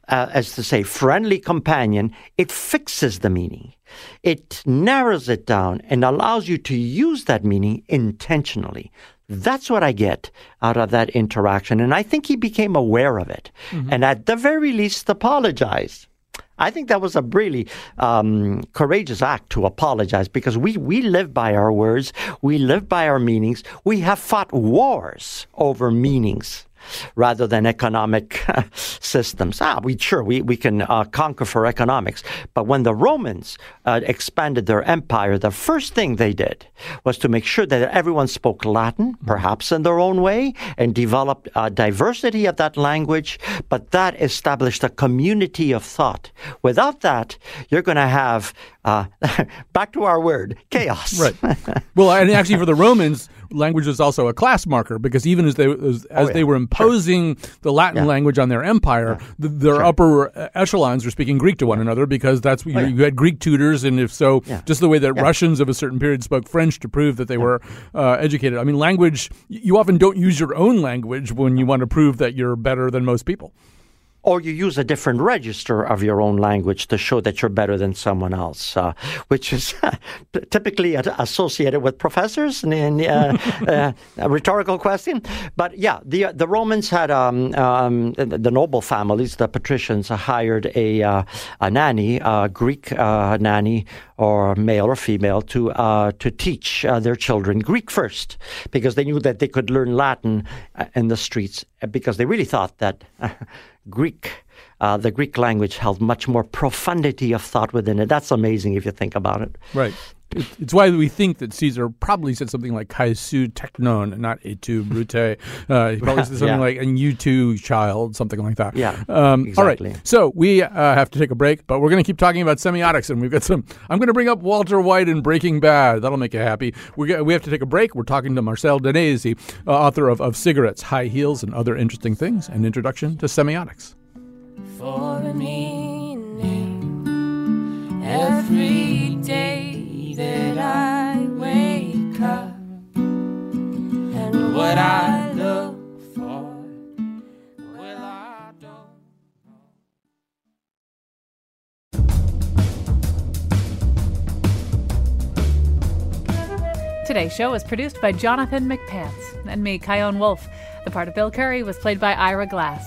uh, 0.08 0.28
as 0.32 0.54
to 0.54 0.62
say, 0.62 0.82
friendly 0.82 1.38
companion, 1.38 2.12
it 2.36 2.52
fixes 2.52 3.20
the 3.20 3.30
meaning. 3.30 3.72
It 4.22 4.62
narrows 4.66 5.28
it 5.28 5.46
down 5.46 5.80
and 5.88 6.04
allows 6.04 6.48
you 6.48 6.58
to 6.58 6.76
use 6.76 7.24
that 7.24 7.44
meaning 7.44 7.82
intentionally. 7.88 8.90
That's 9.28 9.70
what 9.70 9.84
I 9.84 9.92
get 9.92 10.30
out 10.60 10.76
of 10.76 10.90
that 10.90 11.10
interaction. 11.10 11.80
And 11.80 11.94
I 11.94 12.02
think 12.02 12.26
he 12.26 12.36
became 12.36 12.74
aware 12.74 13.18
of 13.18 13.30
it. 13.30 13.50
Mm-hmm. 13.70 13.92
And 13.92 14.04
at 14.04 14.26
the 14.26 14.36
very 14.36 14.72
least, 14.72 15.08
apologized. 15.08 16.08
I 16.58 16.70
think 16.70 16.88
that 16.88 17.00
was 17.00 17.16
a 17.16 17.22
really 17.22 17.66
um, 17.98 18.62
courageous 18.74 19.22
act 19.22 19.50
to 19.50 19.64
apologize 19.64 20.28
because 20.28 20.58
we, 20.58 20.76
we 20.76 21.00
live 21.00 21.32
by 21.32 21.54
our 21.54 21.72
words, 21.72 22.12
we 22.42 22.58
live 22.58 22.88
by 22.88 23.08
our 23.08 23.18
meanings. 23.18 23.64
We 23.84 24.00
have 24.00 24.18
fought 24.18 24.52
wars 24.52 25.46
over 25.54 25.90
meanings 25.90 26.66
rather 27.14 27.46
than 27.46 27.66
economic 27.66 28.44
systems. 28.74 29.60
Ah, 29.60 29.80
we 29.82 29.96
sure 29.98 30.22
we 30.22 30.42
we 30.42 30.56
can 30.56 30.82
uh, 30.82 31.04
conquer 31.04 31.44
for 31.44 31.66
economics, 31.66 32.22
but 32.54 32.66
when 32.66 32.82
the 32.82 32.94
Romans 32.94 33.58
uh, 33.84 34.00
expanded 34.04 34.66
their 34.66 34.82
empire, 34.82 35.38
the 35.38 35.50
first 35.50 35.94
thing 35.94 36.16
they 36.16 36.32
did 36.32 36.66
was 37.04 37.18
to 37.18 37.28
make 37.28 37.44
sure 37.44 37.66
that 37.66 37.90
everyone 37.90 38.28
spoke 38.28 38.64
Latin, 38.64 39.14
perhaps 39.26 39.72
in 39.72 39.82
their 39.82 39.98
own 39.98 40.22
way, 40.22 40.54
and 40.76 40.94
developed 40.94 41.48
a 41.54 41.70
diversity 41.70 42.46
of 42.46 42.56
that 42.56 42.76
language. 42.76 43.38
But 43.68 43.90
that 43.90 44.20
established 44.20 44.84
a 44.84 44.88
community 44.88 45.72
of 45.72 45.84
thought. 45.84 46.30
Without 46.62 47.00
that, 47.00 47.36
you're 47.68 47.82
going 47.82 47.96
to 47.96 48.06
have 48.06 48.52
uh, 48.84 49.04
back 49.72 49.92
to 49.92 50.04
our 50.04 50.20
word 50.20 50.56
chaos. 50.70 51.18
Right. 51.20 51.36
Well, 51.96 52.12
and 52.12 52.30
actually, 52.30 52.56
for 52.56 52.66
the 52.66 52.74
Romans 52.74 53.28
language 53.50 53.86
was 53.86 54.00
also 54.00 54.28
a 54.28 54.34
class 54.34 54.66
marker 54.66 54.98
because 54.98 55.26
even 55.26 55.46
as 55.46 55.54
they 55.54 55.70
as, 55.70 56.04
as 56.06 56.06
oh, 56.10 56.26
yeah. 56.26 56.32
they 56.32 56.44
were 56.44 56.54
imposing 56.54 57.36
sure. 57.36 57.50
the 57.62 57.72
Latin 57.72 58.02
yeah. 58.02 58.08
language 58.08 58.38
on 58.38 58.48
their 58.48 58.62
empire, 58.62 59.18
yeah. 59.20 59.26
the, 59.38 59.48
their 59.48 59.74
sure. 59.76 59.84
upper 59.84 60.50
echelons 60.54 61.04
were 61.04 61.10
speaking 61.10 61.38
Greek 61.38 61.58
to 61.58 61.66
one 61.66 61.80
another 61.80 62.06
because 62.06 62.40
that's 62.40 62.66
oh, 62.66 62.70
you, 62.70 62.86
you, 62.86 63.04
had 63.04 63.16
Greek 63.16 63.40
tutors, 63.40 63.84
and 63.84 63.98
if 64.00 64.12
so, 64.12 64.40
just 64.64 64.80
the 64.80 64.88
way 64.88 64.98
that 64.98 65.12
Russians 65.14 65.60
of 65.60 65.68
a 65.68 65.74
certain 65.74 65.98
period 65.98 66.22
spoke 66.22 66.48
French 66.48 66.78
to 66.80 66.88
prove 66.88 67.16
that 67.16 67.28
they 67.28 67.38
were 67.38 67.60
uh, 67.94 68.12
educated. 68.12 68.58
I 68.58 68.64
mean, 68.64 68.78
language. 68.78 69.30
You 69.48 69.78
often 69.78 69.98
don't 69.98 70.16
use 70.16 70.40
your 70.40 70.54
own 70.54 70.80
language 70.80 71.32
when 71.32 71.56
you 71.56 71.66
want 71.66 71.80
to 71.80 71.86
prove 71.86 72.18
that 72.18 72.34
you're 72.34 72.56
better 72.56 72.90
than 72.90 73.04
most 73.04 73.24
people. 73.24 73.52
Or 74.22 74.40
you 74.40 74.52
use 74.52 74.76
a 74.76 74.84
different 74.84 75.20
register 75.20 75.82
of 75.82 76.02
your 76.02 76.20
own 76.20 76.36
language 76.36 76.88
to 76.88 76.98
show 76.98 77.20
that 77.20 77.40
you're 77.40 77.48
better 77.48 77.78
than 77.78 77.94
someone 77.94 78.34
else, 78.34 78.76
uh, 78.76 78.92
which 79.28 79.52
is 79.52 79.74
typically 80.50 80.94
associated 80.94 81.80
with 81.80 81.98
professors 81.98 82.62
and 82.64 83.00
uh, 83.00 83.36
uh, 83.68 83.92
a 84.18 84.28
rhetorical 84.28 84.78
question. 84.78 85.22
But 85.56 85.78
yeah, 85.78 86.00
the 86.04 86.26
the 86.34 86.46
Romans 86.46 86.90
had 86.90 87.10
um, 87.10 87.54
um, 87.54 88.12
the 88.12 88.50
noble 88.50 88.82
families, 88.82 89.36
the 89.36 89.48
patricians, 89.48 90.08
hired 90.08 90.70
a 90.74 91.02
uh, 91.02 91.22
a 91.60 91.70
nanny, 91.70 92.18
a 92.18 92.48
Greek 92.52 92.92
uh, 92.92 93.38
nanny, 93.40 93.86
or 94.18 94.54
male 94.56 94.86
or 94.86 94.96
female, 94.96 95.42
to 95.42 95.70
uh, 95.72 96.12
to 96.18 96.30
teach 96.30 96.82
their 96.82 97.16
children 97.16 97.60
Greek 97.60 97.90
first, 97.90 98.36
because 98.70 98.94
they 98.94 99.04
knew 99.04 99.20
that 99.20 99.38
they 99.38 99.48
could 99.48 99.70
learn 99.70 99.96
Latin 99.96 100.44
in 100.94 101.08
the 101.08 101.16
streets, 101.16 101.64
because 101.90 102.16
they 102.16 102.26
really 102.26 102.44
thought 102.44 102.76
that. 102.78 103.04
Greek, 103.90 104.44
uh, 104.80 104.96
the 104.96 105.10
Greek 105.10 105.36
language 105.36 105.76
held 105.76 106.00
much 106.00 106.28
more 106.28 106.44
profundity 106.44 107.32
of 107.32 107.42
thought 107.42 107.72
within 107.72 107.98
it. 107.98 108.08
That's 108.08 108.30
amazing 108.30 108.74
if 108.74 108.84
you 108.86 108.92
think 108.92 109.14
about 109.14 109.42
it. 109.42 109.56
Right. 109.74 109.94
It's 110.32 110.72
why 110.72 110.90
we 110.90 111.08
think 111.08 111.38
that 111.38 111.52
Caesar 111.52 111.88
probably 111.88 112.34
said 112.34 112.50
something 112.50 112.72
like 112.72 112.88
"Kai 112.88 113.14
su 113.14 113.48
teknon," 113.48 114.18
not 114.18 114.40
"etu 114.40 114.84
brute." 114.88 115.14
Uh, 115.68 115.90
he 115.90 115.98
probably 115.98 116.24
said 116.24 116.38
something 116.38 116.48
yeah. 116.48 116.56
like 116.58 116.76
"and 116.76 116.98
you 116.98 117.14
too, 117.14 117.58
child," 117.58 118.14
something 118.14 118.42
like 118.42 118.56
that. 118.56 118.76
Yeah, 118.76 119.02
um, 119.08 119.46
exactly. 119.46 119.88
All 119.88 119.94
right, 119.94 120.06
so 120.06 120.32
we 120.34 120.62
uh, 120.62 120.70
have 120.70 121.10
to 121.10 121.18
take 121.18 121.30
a 121.30 121.34
break, 121.34 121.66
but 121.66 121.80
we're 121.80 121.90
going 121.90 122.02
to 122.02 122.06
keep 122.06 122.18
talking 122.18 122.42
about 122.42 122.58
semiotics, 122.58 123.10
and 123.10 123.20
we've 123.20 123.30
got 123.30 123.42
some. 123.42 123.64
I'm 123.88 123.98
going 123.98 124.06
to 124.06 124.14
bring 124.14 124.28
up 124.28 124.40
Walter 124.40 124.80
White 124.80 125.08
in 125.08 125.20
Breaking 125.20 125.58
Bad. 125.58 126.02
That'll 126.02 126.18
make 126.18 126.34
you 126.34 126.40
happy. 126.40 126.74
We 126.96 127.20
we 127.22 127.32
have 127.32 127.42
to 127.42 127.50
take 127.50 127.62
a 127.62 127.66
break. 127.66 127.94
We're 127.94 128.04
talking 128.04 128.34
to 128.36 128.42
Marcel 128.42 128.78
Danesi, 128.78 129.38
uh, 129.66 129.72
author 129.72 130.08
of, 130.08 130.20
of 130.20 130.36
Cigarettes, 130.36 130.82
High 130.82 131.06
Heels, 131.06 131.42
and 131.42 131.54
Other 131.54 131.76
Interesting 131.76 132.14
Things, 132.14 132.48
an 132.48 132.64
introduction 132.64 133.16
to 133.18 133.26
semiotics. 133.26 133.94
For 134.78 135.20
a 135.22 135.34
meaning 135.34 136.70
every 138.04 139.16
day 139.22 139.59
that 140.20 140.58
I 140.58 141.26
wake 141.28 142.20
up 142.20 142.54
and 142.94 144.54
what 144.54 144.76
I 144.76 145.32
look 145.32 146.14
for. 146.14 146.62
I 147.78 148.52
don't 148.60 148.90
Today's 157.06 157.34
show 157.34 157.52
was 157.52 157.64
produced 157.64 157.98
by 158.02 158.12
Jonathan 158.12 158.68
McPants 158.68 159.46
and 159.46 159.64
me, 159.64 159.78
Chion 159.78 160.18
Wolf. 160.18 160.46
The 160.84 160.90
part 160.90 161.08
of 161.08 161.14
Bill 161.14 161.30
Curry 161.30 161.62
was 161.62 161.78
played 161.78 161.98
by 161.98 162.12
Ira 162.12 162.46
Glass. 162.46 162.84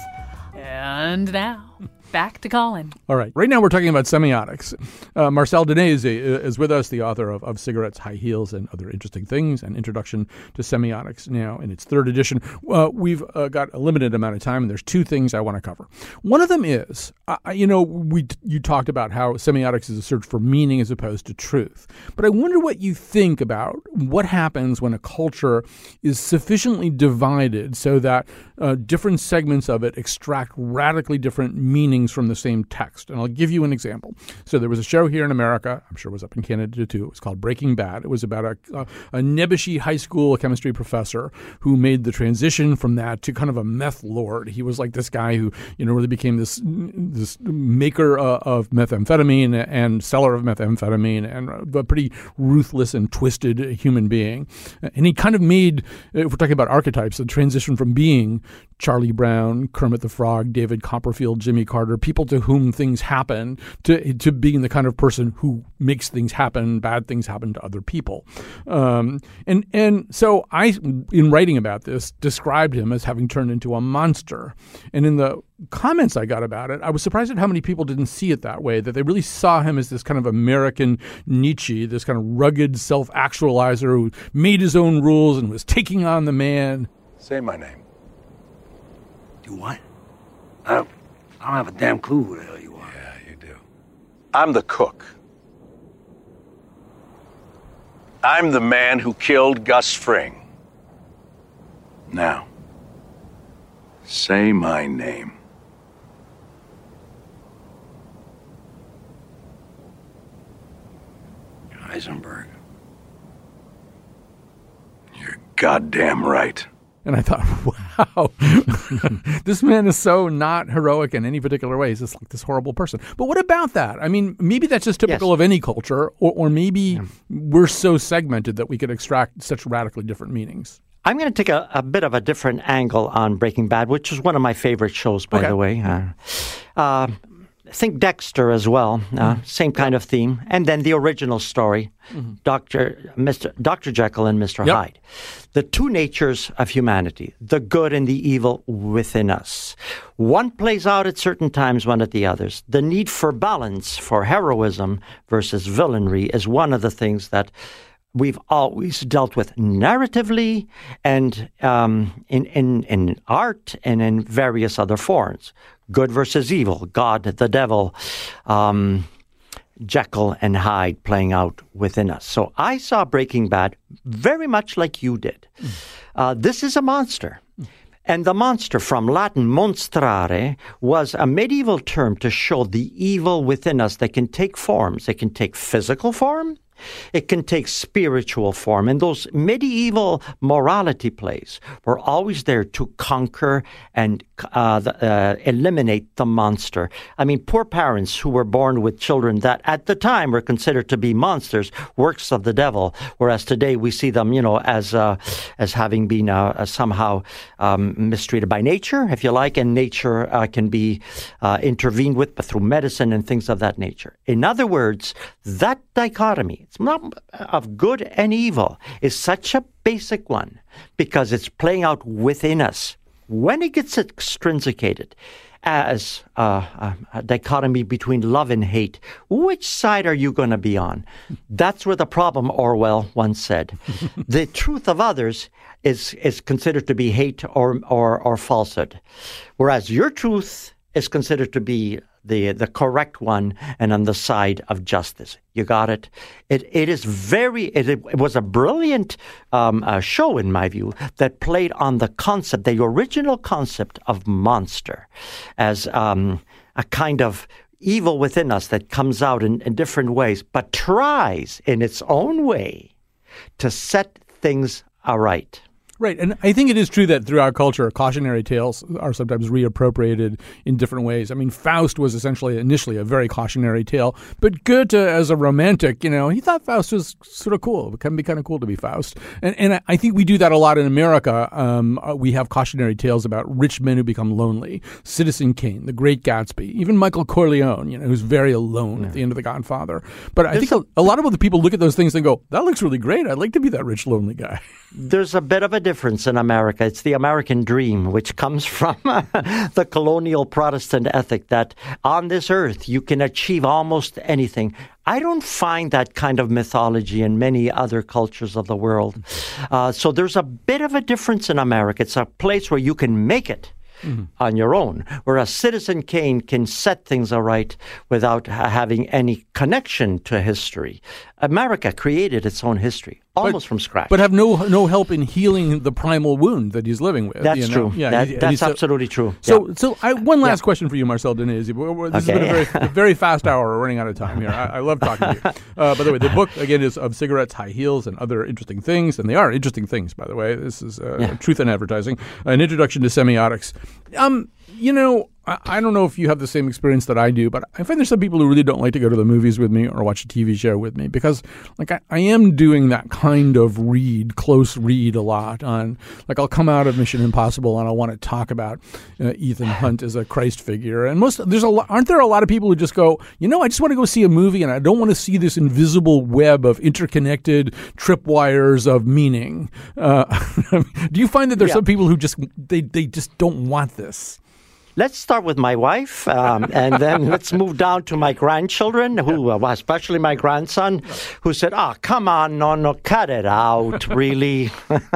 And 0.56 1.34
now 1.34 1.66
back 2.14 2.40
to 2.42 2.48
Colin. 2.48 2.94
All 3.10 3.16
right. 3.16 3.32
Right 3.36 3.50
now 3.50 3.60
we're 3.60 3.70
talking 3.70 3.90
about 3.90 4.06
semiotics. 4.06 4.74
Uh, 5.16 5.32
Marcel 5.32 5.66
Danesi 5.66 6.20
is 6.20 6.60
with 6.60 6.72
us, 6.72 6.88
the 6.90 7.02
author 7.02 7.30
of, 7.30 7.44
of 7.44 7.60
Cigarettes, 7.60 7.98
High 7.98 8.14
Heels, 8.14 8.54
and 8.54 8.70
Other 8.72 8.90
Interesting 8.92 9.26
Things, 9.26 9.64
an 9.64 9.76
introduction 9.76 10.28
to 10.54 10.62
semiotics 10.62 11.28
now 11.28 11.58
in 11.58 11.72
its 11.72 11.84
third 11.84 12.08
edition. 12.08 12.40
Uh, 12.72 12.92
we've 12.94 13.24
uh, 13.34 13.50
got 13.50 13.74
a 13.74 13.80
limited 13.80 14.14
amount 14.14 14.36
of 14.36 14.42
time, 14.44 14.62
and 14.62 14.70
there's 14.70 14.84
two 14.84 15.04
things 15.04 15.34
I 15.34 15.42
want 15.42 15.58
to 15.58 15.62
cover. 15.62 15.88
One 16.22 16.40
of 16.40 16.50
them 16.50 16.64
is, 16.64 17.12
you 17.52 17.66
know, 17.66 17.82
we 17.82 18.28
you 18.44 18.60
talked 18.60 18.90
about 18.90 19.12
how 19.12 19.34
semiotics 19.34 19.90
is 19.90 19.98
a 19.98 20.04
search 20.04 20.24
for 20.24 20.40
meaning 20.40 20.80
as 20.82 20.92
opposed 20.92 21.26
to 21.26 21.34
truth. 21.34 21.88
But 22.16 22.26
I 22.26 22.30
wonder 22.30 22.60
what 22.60 22.80
you 22.80 22.94
think 22.94 23.42
about 23.42 23.82
what 23.90 24.28
happens 24.28 24.82
when 24.82 24.94
a 24.94 25.00
culture 25.00 25.64
is 26.04 26.20
sufficiently 26.20 26.92
divided 26.92 27.76
so 27.76 27.98
that 28.00 28.28
uh, 28.60 28.76
different 28.76 29.20
segments 29.20 29.68
of 29.68 29.84
it 29.84 29.98
extract 29.98 30.52
radically 30.56 31.18
different 31.18 31.56
meanings 32.04 32.12
from 32.12 32.28
the 32.28 32.36
same 32.36 32.64
text. 32.66 33.10
And 33.10 33.20
I'll 33.20 33.28
give 33.28 33.52
you 33.52 33.64
an 33.64 33.72
example. 33.72 34.16
So 34.46 34.60
there 34.60 34.70
was 34.70 34.80
a 34.80 34.84
show 34.84 35.08
here 35.08 35.24
in 35.26 35.32
America, 35.32 35.82
I'm 35.90 35.96
sure 35.96 36.10
it 36.10 36.14
was 36.14 36.24
up 36.24 36.36
in 36.36 36.44
Canada 36.44 36.86
too. 36.86 37.06
It 37.06 37.10
was 37.10 37.20
called 37.20 37.40
Breaking 37.40 37.76
Bad. 37.76 38.04
It 38.04 38.10
was 38.10 38.24
about 38.24 38.46
a, 38.46 38.58
a, 38.74 38.86
a 39.14 39.78
high 39.78 39.98
school 39.98 40.38
chemistry 40.38 40.74
professor 40.74 41.32
who 41.62 41.78
made 41.78 42.04
the 42.04 42.12
transition 42.12 42.76
from 42.76 42.96
that 42.96 43.22
to 43.24 43.34
kind 43.34 43.50
of 43.50 43.58
a 43.58 43.64
meth 43.64 44.04
lord. 44.04 44.50
He 44.50 44.62
was 44.62 44.80
like 44.80 44.94
this 44.94 45.10
guy 45.10 45.38
who, 45.38 45.52
you 45.78 45.86
know, 45.86 45.94
really 45.94 46.08
became 46.08 46.38
this 46.38 46.62
this 46.64 47.38
maker 47.40 48.20
uh, 48.20 48.40
of 48.42 48.70
methamphetamine 48.72 49.66
and 49.68 50.04
seller 50.04 50.34
of 50.34 50.44
methamphetamine 50.44 51.26
and 51.26 51.76
a 51.76 51.84
pretty 51.84 52.12
ruthless 52.38 52.94
and 52.94 53.12
twisted 53.12 53.60
human 53.80 54.08
being. 54.08 54.48
And 54.82 55.06
he 55.06 55.14
kind 55.14 55.36
of 55.36 55.42
made, 55.42 55.84
if 56.14 56.32
we're 56.32 56.38
talking 56.38 56.54
about 56.54 56.68
archetypes, 56.68 57.18
the 57.18 57.26
transition 57.26 57.78
from 57.78 57.94
being 57.94 58.42
Charlie 58.80 59.14
Brown, 59.14 59.70
Kermit 59.70 60.02
the 60.02 60.10
Frog, 60.10 60.52
David 60.52 60.84
Copperfield, 60.84 61.40
Jimmy 61.40 61.64
Carter, 61.64 61.93
people 61.98 62.26
to 62.26 62.40
whom 62.40 62.72
things 62.72 63.02
happen, 63.02 63.58
to 63.84 64.14
to 64.14 64.32
being 64.32 64.62
the 64.62 64.70
kind 64.70 64.88
of 64.88 64.96
person 64.98 65.34
who 65.38 65.64
makes 65.80 66.10
things 66.10 66.32
happen, 66.32 66.80
bad 66.80 67.08
things 67.08 67.28
happen 67.28 67.54
to 67.54 67.64
other 67.64 67.82
people. 67.82 68.26
Um, 68.68 69.20
and 69.48 69.66
and 69.74 70.08
so 70.12 70.46
I, 70.52 70.78
in 71.12 71.32
writing 71.32 71.58
about 71.58 71.84
this, 71.84 72.12
described 72.12 72.76
him 72.76 72.92
as 72.92 73.04
having 73.04 73.28
turned 73.28 73.52
into 73.52 73.76
a 73.76 73.82
monster. 73.82 74.56
And 74.92 75.06
in 75.06 75.18
the 75.18 75.42
comments 75.70 76.18
I 76.18 76.26
got 76.26 76.44
about 76.44 76.72
it, 76.72 76.82
I 76.82 76.90
was 76.90 77.02
surprised 77.02 77.32
at 77.32 77.38
how 77.38 77.48
many 77.48 77.62
people 77.62 77.86
didn't 77.86 78.08
see 78.08 78.32
it 78.32 78.42
that 78.42 78.64
way, 78.64 78.82
that 78.82 78.94
they 78.94 79.02
really 79.02 79.22
saw 79.22 79.62
him 79.62 79.78
as 79.78 79.90
this 79.90 80.04
kind 80.04 80.18
of 80.18 80.26
American 80.26 81.00
Nietzsche, 81.26 81.86
this 81.86 82.04
kind 82.04 82.18
of 82.18 82.26
rugged 82.26 82.78
self 82.80 83.10
actualizer 83.12 83.90
who 83.96 84.12
made 84.34 84.62
his 84.62 84.76
own 84.76 85.02
rules 85.02 85.38
and 85.38 85.50
was 85.50 85.64
taking 85.64 86.06
on 86.06 86.26
the 86.26 86.32
man. 86.32 86.88
Say 87.18 87.40
my 87.40 87.56
name. 87.56 87.84
Do 89.44 89.56
what? 89.56 89.80
I 90.66 90.76
don't, 90.76 90.90
I 91.44 91.48
don't 91.48 91.56
have 91.58 91.76
a 91.76 91.78
damn 91.78 92.00
clue 92.00 92.24
who 92.24 92.38
the 92.38 92.44
hell 92.46 92.58
you 92.60 92.74
are. 92.78 92.90
Yeah, 92.96 93.30
you 93.30 93.36
do. 93.36 93.58
I'm 94.34 94.54
the 94.54 94.62
cook. 94.64 95.04
I'm 98.24 98.52
the 98.52 98.62
man 98.62 98.98
who 98.98 99.14
killed 99.16 99.66
Gus 99.66 99.94
Fring. 99.94 100.48
Now, 102.14 102.48
say 104.06 104.54
my 104.54 104.88
name. 104.88 105.34
Heisenberg. 111.74 112.48
You're 115.20 115.40
goddamn 115.58 116.24
right. 116.24 116.66
And 117.06 117.16
I 117.16 117.22
thought, 117.22 117.44
wow, 118.16 118.32
this 119.46 119.62
man 119.62 119.88
is 119.88 119.98
so 119.98 120.30
not 120.30 120.70
heroic 120.70 121.14
in 121.14 121.26
any 121.26 121.40
particular 121.40 121.78
way. 121.78 121.90
He's 121.90 122.00
just 122.00 122.16
like 122.16 122.30
this 122.30 122.44
horrible 122.44 122.74
person. 122.74 123.00
But 123.18 123.26
what 123.26 123.38
about 123.38 123.74
that? 123.74 124.02
I 124.02 124.08
mean, 124.08 124.36
maybe 124.40 124.68
that's 124.68 124.86
just 124.86 125.00
typical 125.00 125.30
yes. 125.30 125.34
of 125.34 125.42
any 125.42 125.60
culture, 125.60 126.10
or, 126.20 126.32
or 126.32 126.50
maybe 126.50 126.80
yeah. 126.80 127.06
we're 127.30 127.68
so 127.68 127.98
segmented 127.98 128.56
that 128.56 128.70
we 128.70 128.78
could 128.78 128.90
extract 128.90 129.44
such 129.44 129.66
radically 129.66 130.04
different 130.04 130.34
meanings. 130.34 130.80
I'm 131.06 131.18
going 131.18 131.32
to 131.32 131.34
take 131.34 131.50
a, 131.50 131.70
a, 131.74 131.84
bit 131.84 132.06
of 132.06 132.14
a 132.14 132.22
different 132.22 132.62
angle 132.64 133.08
on 133.10 133.36
Breaking 133.36 133.68
Bad, 133.68 133.90
which 133.90 134.14
is 134.14 134.22
one 134.22 134.38
of 134.38 134.42
my 134.42 134.54
favorite 134.54 134.96
shows, 134.96 135.26
by 135.26 135.40
okay. 135.40 135.48
the 135.50 135.56
way. 135.58 135.82
Uh, 135.82 136.80
uh, 136.80 137.08
think 137.74 138.00
Dexter 138.00 138.52
as 138.52 138.68
well, 138.68 139.02
uh, 139.18 139.36
mm-hmm. 139.36 139.44
same 139.44 139.72
kind 139.72 139.96
of 139.96 140.04
theme, 140.04 140.42
and 140.48 140.66
then 140.66 140.84
the 140.84 140.94
original 140.94 141.40
story, 141.40 141.92
mm-hmm. 142.12 142.34
Doctor 142.44 143.14
Mister 143.16 143.54
Doctor 143.62 143.92
Jekyll 143.92 144.26
and 144.26 144.40
Mister 144.40 144.64
yep. 144.64 144.76
Hyde, 144.76 145.00
the 145.54 145.64
two 145.64 145.90
natures 145.90 146.52
of 146.58 146.70
humanity, 146.70 147.34
the 147.42 147.60
good 147.60 147.94
and 147.94 148.08
the 148.08 148.30
evil 148.30 148.64
within 148.68 149.30
us. 149.30 149.76
One 150.18 150.52
plays 150.52 150.88
out 150.88 151.08
at 151.08 151.18
certain 151.18 151.50
times, 151.50 151.86
one 151.86 152.02
at 152.02 152.12
the 152.12 152.26
others. 152.26 152.64
The 152.70 152.82
need 152.82 153.10
for 153.10 153.32
balance, 153.32 153.98
for 153.98 154.24
heroism 154.24 155.00
versus 155.28 155.68
villainry, 155.68 156.34
is 156.34 156.48
one 156.48 156.74
of 156.74 156.82
the 156.82 156.92
things 156.92 157.30
that 157.30 157.52
we've 158.16 158.40
always 158.50 159.02
dealt 159.02 159.36
with 159.36 159.56
narratively 159.56 160.68
and 161.04 161.50
um, 161.62 162.24
in, 162.28 162.46
in, 162.46 162.84
in 162.84 163.20
art 163.28 163.76
and 163.84 164.02
in 164.04 164.22
various 164.22 164.78
other 164.78 164.98
forms 164.98 165.52
good 165.94 166.12
versus 166.12 166.52
evil, 166.52 166.88
God, 166.92 167.24
the 167.24 167.48
devil, 167.48 167.96
um, 168.46 169.06
Jekyll 169.86 170.36
and 170.42 170.58
Hyde 170.58 171.02
playing 171.04 171.32
out 171.34 171.62
within 171.74 172.10
us. 172.12 172.26
So 172.26 172.52
I 172.58 172.78
saw 172.78 173.06
Breaking 173.06 173.48
Bad 173.48 173.78
very 174.06 174.48
much 174.48 174.78
like 174.78 175.02
you 175.02 175.18
did. 175.18 175.48
Mm. 175.62 175.70
Uh, 176.16 176.34
this 176.38 176.64
is 176.64 176.76
a 176.76 176.82
monster. 176.82 177.40
And 178.06 178.26
the 178.26 178.34
monster 178.34 178.80
from 178.80 179.08
Latin 179.08 179.48
monstrare 179.48 180.58
was 180.82 181.16
a 181.16 181.26
medieval 181.26 181.80
term 181.80 182.18
to 182.18 182.30
show 182.30 182.66
the 182.66 182.92
evil 183.02 183.46
within 183.46 183.80
us 183.80 183.98
that 183.98 184.12
can 184.12 184.28
take 184.28 184.58
forms. 184.58 185.08
It 185.08 185.20
can 185.20 185.30
take 185.30 185.56
physical 185.56 186.12
form, 186.12 186.58
It 187.14 187.28
can 187.28 187.44
take 187.44 187.68
spiritual 187.68 188.52
form. 188.54 188.90
And 188.90 189.00
those 189.00 189.28
medieval 189.34 190.22
morality 190.42 191.10
plays 191.10 191.60
were 191.86 192.00
always 192.00 192.44
there 192.44 192.64
to 192.64 192.88
conquer 192.98 193.64
and 193.94 194.24
uh, 194.52 194.80
the, 194.80 195.04
uh, 195.04 195.36
eliminate 195.46 196.16
the 196.16 196.26
monster. 196.26 196.90
I 197.18 197.26
mean, 197.26 197.40
poor 197.40 197.66
parents 197.66 198.18
who 198.18 198.30
were 198.30 198.44
born 198.44 198.82
with 198.82 199.00
children 199.00 199.40
that 199.40 199.62
at 199.66 199.86
the 199.86 199.96
time 199.96 200.32
were 200.32 200.42
considered 200.42 200.90
to 200.90 200.98
be 200.98 201.14
monsters, 201.14 201.72
works 201.96 202.32
of 202.32 202.44
the 202.44 202.54
devil, 202.54 202.96
whereas 203.18 203.46
today 203.46 203.76
we 203.76 203.92
see 203.92 204.10
them, 204.10 204.34
you 204.34 204.42
know, 204.42 204.60
as, 204.60 204.94
uh, 204.94 205.16
as 205.60 205.74
having 205.74 206.08
been 206.08 206.30
uh, 206.30 206.66
somehow 206.66 207.22
um, 207.60 207.94
mistreated 207.98 208.50
by 208.50 208.62
nature, 208.62 209.08
if 209.10 209.24
you 209.24 209.32
like, 209.32 209.58
and 209.58 209.74
nature 209.74 210.34
uh, 210.34 210.48
can 210.48 210.70
be 210.70 211.02
uh, 211.42 211.60
intervened 211.62 212.16
with 212.16 212.36
but 212.36 212.46
through 212.46 212.62
medicine 212.62 213.14
and 213.14 213.26
things 213.28 213.50
of 213.50 213.60
that 213.60 213.78
nature. 213.78 214.18
In 214.26 214.44
other 214.44 214.66
words, 214.66 215.14
that 215.44 215.82
dichotomy, 215.94 216.60
it's 216.64 216.80
not 216.80 217.02
of 217.34 217.78
good 217.78 218.04
and 218.04 218.34
evil, 218.34 218.80
is 219.02 219.16
such 219.16 219.54
a 219.54 219.66
basic 219.84 220.30
one 220.30 220.60
because 220.98 221.34
it's 221.34 221.50
playing 221.50 221.84
out 221.84 222.06
within 222.06 222.62
us. 222.62 222.96
When 223.28 223.62
it 223.62 223.74
gets 223.74 223.98
extrinsicated 223.98 225.16
as 225.64 226.24
a, 226.36 226.96
a 227.14 227.24
dichotomy 227.24 227.84
between 227.84 228.32
love 228.32 228.50
and 228.50 228.64
hate, 228.64 229.00
which 229.30 229.68
side 229.68 230.06
are 230.06 230.14
you 230.14 230.32
going 230.32 230.50
to 230.50 230.58
be 230.58 230.78
on? 230.78 231.06
That's 231.50 231.86
where 231.86 231.96
the 231.96 232.06
problem, 232.06 232.52
Orwell 232.52 233.10
once 233.14 233.44
said. 233.44 233.78
the 234.28 234.46
truth 234.46 234.88
of 234.88 235.00
others 235.00 235.50
is, 235.84 236.14
is 236.16 236.42
considered 236.42 236.88
to 236.88 236.96
be 236.96 237.12
hate 237.12 237.44
or, 237.56 237.80
or, 237.90 238.20
or 238.20 238.38
falsehood, 238.38 239.00
whereas 239.58 239.90
your 239.90 240.10
truth 240.10 240.74
is 240.94 241.08
considered 241.08 241.54
to 241.54 241.62
be 241.62 242.00
the 242.26 242.52
the 242.52 242.68
correct 242.68 243.22
one 243.22 243.54
and 243.80 243.92
on 243.94 244.04
the 244.04 244.14
side 244.14 244.62
of 244.68 244.84
justice. 244.84 245.38
You 245.54 245.64
got 245.64 245.90
it. 245.90 246.10
It 246.50 246.68
it 246.72 246.90
is 246.90 247.04
very. 247.04 247.66
It, 247.66 247.88
it 247.90 248.18
was 248.18 248.36
a 248.36 248.42
brilliant 248.42 249.18
um, 249.52 249.84
uh, 249.84 250.00
show 250.00 250.38
in 250.38 250.52
my 250.52 250.70
view 250.70 250.94
that 251.18 251.40
played 251.40 251.72
on 251.74 251.98
the 251.98 252.08
concept, 252.08 252.64
the 252.64 252.82
original 252.84 253.38
concept 253.38 254.00
of 254.08 254.28
monster, 254.28 255.08
as 255.58 255.88
um, 255.90 256.42
a 256.76 256.84
kind 256.84 257.22
of 257.22 257.48
evil 257.80 258.18
within 258.18 258.52
us 258.52 258.68
that 258.68 258.90
comes 258.90 259.22
out 259.22 259.44
in, 259.44 259.62
in 259.62 259.76
different 259.76 260.12
ways, 260.12 260.42
but 260.42 260.72
tries 260.72 261.62
in 261.66 261.82
its 261.82 262.02
own 262.08 262.46
way 262.46 262.92
to 263.58 263.70
set 263.70 264.20
things 264.42 264.84
aright. 265.06 265.62
Right. 266.04 266.20
And 266.20 266.36
I 266.44 266.52
think 266.52 266.70
it 266.70 266.76
is 266.76 266.90
true 266.90 267.08
that 267.08 267.24
through 267.24 267.40
our 267.40 267.54
culture, 267.54 267.90
cautionary 267.90 268.44
tales 268.44 268.84
are 269.00 269.14
sometimes 269.14 269.50
reappropriated 269.50 270.38
in 270.66 270.76
different 270.76 271.06
ways. 271.06 271.32
I 271.32 271.34
mean, 271.36 271.50
Faust 271.50 271.98
was 271.98 272.14
essentially 272.14 272.58
initially 272.58 272.98
a 272.98 273.06
very 273.06 273.30
cautionary 273.30 273.86
tale, 273.86 274.14
but 274.42 274.66
Goethe, 274.66 274.94
as 274.96 275.30
a 275.30 275.38
romantic, 275.38 276.04
you 276.04 276.10
know, 276.10 276.28
he 276.28 276.42
thought 276.42 276.66
Faust 276.66 276.92
was 276.92 277.16
sort 277.24 277.54
of 277.54 277.62
cool. 277.62 277.94
It 277.94 278.02
can 278.02 278.18
be 278.18 278.22
kind 278.22 278.38
of 278.38 278.44
cool 278.44 278.60
to 278.60 278.66
be 278.66 278.76
Faust. 278.76 279.18
And, 279.42 279.58
and 279.58 279.82
I 279.88 279.96
think 279.96 280.14
we 280.14 280.26
do 280.26 280.38
that 280.40 280.52
a 280.52 280.58
lot 280.58 280.78
in 280.78 280.86
America. 280.86 281.48
Um, 281.58 281.98
uh, 282.00 282.14
we 282.14 282.34
have 282.34 282.50
cautionary 282.50 282.96
tales 282.96 283.24
about 283.24 283.46
rich 283.58 283.80
men 283.80 283.96
who 283.96 284.04
become 284.04 284.36
lonely, 284.36 284.82
Citizen 285.06 285.54
Kane, 285.54 285.86
The 285.86 285.94
Great 285.94 286.22
Gatsby, 286.22 286.70
even 286.74 286.98
Michael 286.98 287.24
Corleone, 287.24 287.90
you 287.90 287.98
know, 287.98 288.08
who's 288.08 288.20
very 288.20 288.52
alone 288.52 289.00
yeah. 289.04 289.08
at 289.08 289.14
the 289.14 289.22
end 289.22 289.32
of 289.32 289.38
The 289.38 289.42
Godfather. 289.42 290.04
But 290.36 290.48
I 290.48 290.60
think 290.60 290.74
a, 290.74 290.84
a 290.98 291.02
lot 291.02 291.18
of 291.18 291.26
other 291.26 291.38
people 291.38 291.62
look 291.62 291.74
at 291.74 291.80
those 291.80 291.96
things 291.96 292.14
and 292.14 292.26
go, 292.26 292.42
that 292.50 292.66
looks 292.66 292.82
really 292.82 292.98
great. 292.98 293.26
I'd 293.26 293.38
like 293.38 293.54
to 293.54 293.62
be 293.62 293.70
that 293.70 293.86
rich, 293.86 294.06
lonely 294.06 294.34
guy. 294.34 294.60
There's 294.92 295.34
a 295.34 295.42
bit 295.42 295.64
of 295.64 295.72
a 295.74 295.80
difference 295.80 295.93
in 296.28 296.38
America. 296.38 296.86
It's 296.86 297.04
the 297.04 297.14
American 297.14 297.64
dream, 297.64 298.12
which 298.12 298.36
comes 298.36 298.66
from 298.80 298.98
the 299.04 299.88
colonial 299.90 300.46
Protestant 300.46 301.08
ethic 301.14 301.48
that 301.48 301.76
on 302.04 302.28
this 302.28 302.50
earth 302.50 302.90
you 302.90 303.02
can 303.02 303.22
achieve 303.22 303.64
almost 303.64 304.18
anything. 304.24 304.76
I 305.06 305.20
don't 305.20 305.44
find 305.44 305.92
that 305.92 306.16
kind 306.16 306.40
of 306.40 306.50
mythology 306.50 307.22
in 307.22 307.38
many 307.38 307.70
other 307.70 308.02
cultures 308.02 308.56
of 308.56 308.68
the 308.68 308.76
world. 308.76 309.16
Uh, 309.70 309.92
so 309.92 310.12
there's 310.12 310.36
a 310.36 310.44
bit 310.44 310.82
of 310.82 310.96
a 310.96 311.02
difference 311.02 311.50
in 311.50 311.60
America. 311.60 312.04
It's 312.04 312.18
a 312.18 312.26
place 312.26 312.72
where 312.72 312.80
you 312.80 312.96
can 312.96 313.28
make 313.28 313.50
it. 313.50 313.72
Mm-hmm. 314.04 314.24
on 314.42 314.58
your 314.58 314.76
own, 314.76 315.06
whereas 315.24 315.50
Citizen 315.50 316.02
Kane 316.04 316.42
can 316.42 316.66
set 316.66 317.06
things 317.06 317.32
aright 317.32 317.78
without 318.10 318.48
ha- 318.48 318.68
having 318.68 319.08
any 319.12 319.46
connection 319.54 320.20
to 320.24 320.42
history. 320.42 321.02
America 321.44 321.92
created 321.92 322.46
its 322.46 322.64
own 322.64 322.78
history 322.78 323.22
almost 323.36 323.66
but, 323.66 323.68
from 323.68 323.80
scratch, 323.80 324.10
but 324.10 324.20
have 324.20 324.32
no 324.32 324.56
no 324.68 324.88
help 324.88 325.12
in 325.12 325.24
healing 325.24 325.82
the 325.82 325.92
primal 325.92 326.38
wound 326.38 326.72
that 326.72 326.86
he's 326.86 327.02
living 327.02 327.28
with. 327.28 327.44
That's 327.44 327.60
you 327.60 327.68
know? 327.68 327.90
true. 327.90 327.94
Yeah, 327.98 328.12
that, 328.12 328.40
that's 328.40 328.64
absolutely 328.64 329.10
true. 329.10 329.36
So, 329.42 329.68
yeah. 329.68 329.74
so 329.76 329.98
I, 330.02 330.14
one 330.14 330.40
last 330.40 330.62
yeah. 330.62 330.64
question 330.64 330.88
for 330.88 330.96
you, 330.96 331.06
Marcel 331.06 331.36
Danesi. 331.36 331.68
This 331.68 331.76
okay. 331.76 332.12
has 332.14 332.26
been 332.26 332.44
a 332.44 332.64
very, 332.64 332.88
very 332.94 333.14
fast 333.14 333.46
hour. 333.46 333.66
We're 333.66 333.80
running 333.80 334.00
out 334.00 334.08
of 334.08 334.16
time 334.16 334.40
here. 334.40 334.52
I, 334.52 334.78
I 334.78 334.80
love 334.80 335.00
talking 335.00 335.28
to 335.28 335.42
you. 335.44 335.52
Uh, 335.76 335.96
by 335.96 336.04
the 336.04 336.12
way, 336.12 336.20
the 336.20 336.30
book 336.30 336.56
again 336.58 336.84
is 336.84 336.98
of 336.98 337.16
cigarettes, 337.16 337.54
high 337.54 337.70
heels, 337.70 338.06
and 338.06 338.16
other 338.20 338.46
interesting 338.46 338.80
things, 338.80 339.18
and 339.18 339.28
they 339.28 339.34
are 339.34 339.52
interesting 339.52 339.88
things. 339.88 340.14
By 340.14 340.26
the 340.28 340.36
way, 340.36 340.54
this 340.54 340.84
is 340.84 341.00
uh, 341.00 341.18
yeah. 341.20 341.36
truth 341.38 341.60
in 341.60 341.68
advertising, 341.68 342.20
an 342.46 342.62
introduction 342.62 343.02
to 343.02 343.08
semiotics. 343.08 343.74
Um, 344.16 344.50
you 344.74 344.94
know, 344.94 345.30
I, 345.46 345.58
I 345.66 345.80
don't 345.82 345.94
know 345.94 346.06
if 346.06 346.18
you 346.18 346.30
have 346.30 346.40
the 346.40 346.48
same 346.48 346.68
experience 346.68 347.06
that 347.08 347.18
I 347.18 347.32
do, 347.32 347.50
but 347.50 347.64
I 347.78 347.84
find 347.84 348.00
there's 348.00 348.10
some 348.10 348.20
people 348.20 348.40
who 348.40 348.48
really 348.48 348.64
don't 348.64 348.80
like 348.80 348.94
to 348.94 349.00
go 349.00 349.10
to 349.10 349.16
the 349.16 349.26
movies 349.26 349.60
with 349.60 349.72
me 349.72 349.88
or 349.88 350.04
watch 350.04 350.24
a 350.24 350.28
TV 350.28 350.58
show 350.58 350.78
with 350.78 350.96
me 350.96 351.08
because, 351.08 351.44
like, 351.78 351.92
I, 351.92 352.00
I 352.10 352.20
am 352.20 352.56
doing 352.56 352.90
that 352.90 353.10
kind 353.10 353.58
of 353.58 353.78
read, 353.80 354.36
close 354.36 354.78
read 354.78 355.16
a 355.16 355.22
lot 355.22 355.64
on, 355.64 355.98
like, 356.28 356.40
I'll 356.40 356.48
come 356.48 356.70
out 356.70 356.88
of 356.88 356.98
Mission 356.98 357.22
Impossible 357.22 357.80
and 357.80 357.88
I 357.88 357.92
want 357.92 358.12
to 358.12 358.18
talk 358.18 358.52
about 358.52 358.80
uh, 359.20 359.34
Ethan 359.38 359.68
Hunt 359.68 360.02
as 360.02 360.16
a 360.16 360.24
Christ 360.24 360.62
figure. 360.62 361.06
And 361.06 361.20
most, 361.20 361.48
there's 361.50 361.64
a 361.64 361.70
lot, 361.70 361.88
aren't 361.90 362.08
there 362.08 362.20
a 362.20 362.28
lot 362.28 362.44
of 362.44 362.50
people 362.50 362.70
who 362.70 362.76
just 362.76 362.96
go, 362.96 363.20
you 363.40 363.48
know, 363.48 363.62
I 363.62 363.68
just 363.68 363.82
want 363.82 363.92
to 363.92 363.96
go 363.96 364.06
see 364.06 364.24
a 364.24 364.30
movie 364.30 364.64
and 364.64 364.72
I 364.72 364.80
don't 364.80 365.00
want 365.00 365.12
to 365.12 365.16
see 365.16 365.38
this 365.38 365.58
invisible 365.58 366.26
web 366.26 366.66
of 366.66 366.80
interconnected 366.80 367.74
tripwires 367.98 368.88
of 368.88 369.06
meaning. 369.06 369.70
Uh, 369.98 370.24
do 371.12 371.20
you 371.20 371.28
find 371.28 371.52
that 371.52 371.60
there's 371.60 371.70
yeah. 371.70 371.76
some 371.76 371.86
people 371.86 372.08
who 372.08 372.16
just, 372.16 372.38
they, 372.56 372.82
they 372.82 373.06
just 373.06 373.38
don't 373.38 373.68
want 373.68 373.98
this? 373.98 374.40
Let's 374.96 375.18
start 375.18 375.44
with 375.44 375.58
my 375.58 375.76
wife, 375.76 376.28
um, 376.28 376.68
and 376.74 376.96
then 376.96 377.28
let's 377.28 377.52
move 377.52 377.78
down 377.78 378.04
to 378.04 378.16
my 378.16 378.32
grandchildren, 378.32 379.18
who, 379.18 379.50
uh, 379.50 379.58
especially 379.64 380.20
my 380.20 380.36
grandson, 380.36 381.02
who 381.42 381.54
said, 381.54 381.74
"Oh, 381.74 381.96
come 382.02 382.28
on, 382.28 382.60
no, 382.60 382.76
no, 382.76 382.94
cut 383.04 383.32
it 383.32 383.46
out, 383.46 384.08
really." 384.16 384.70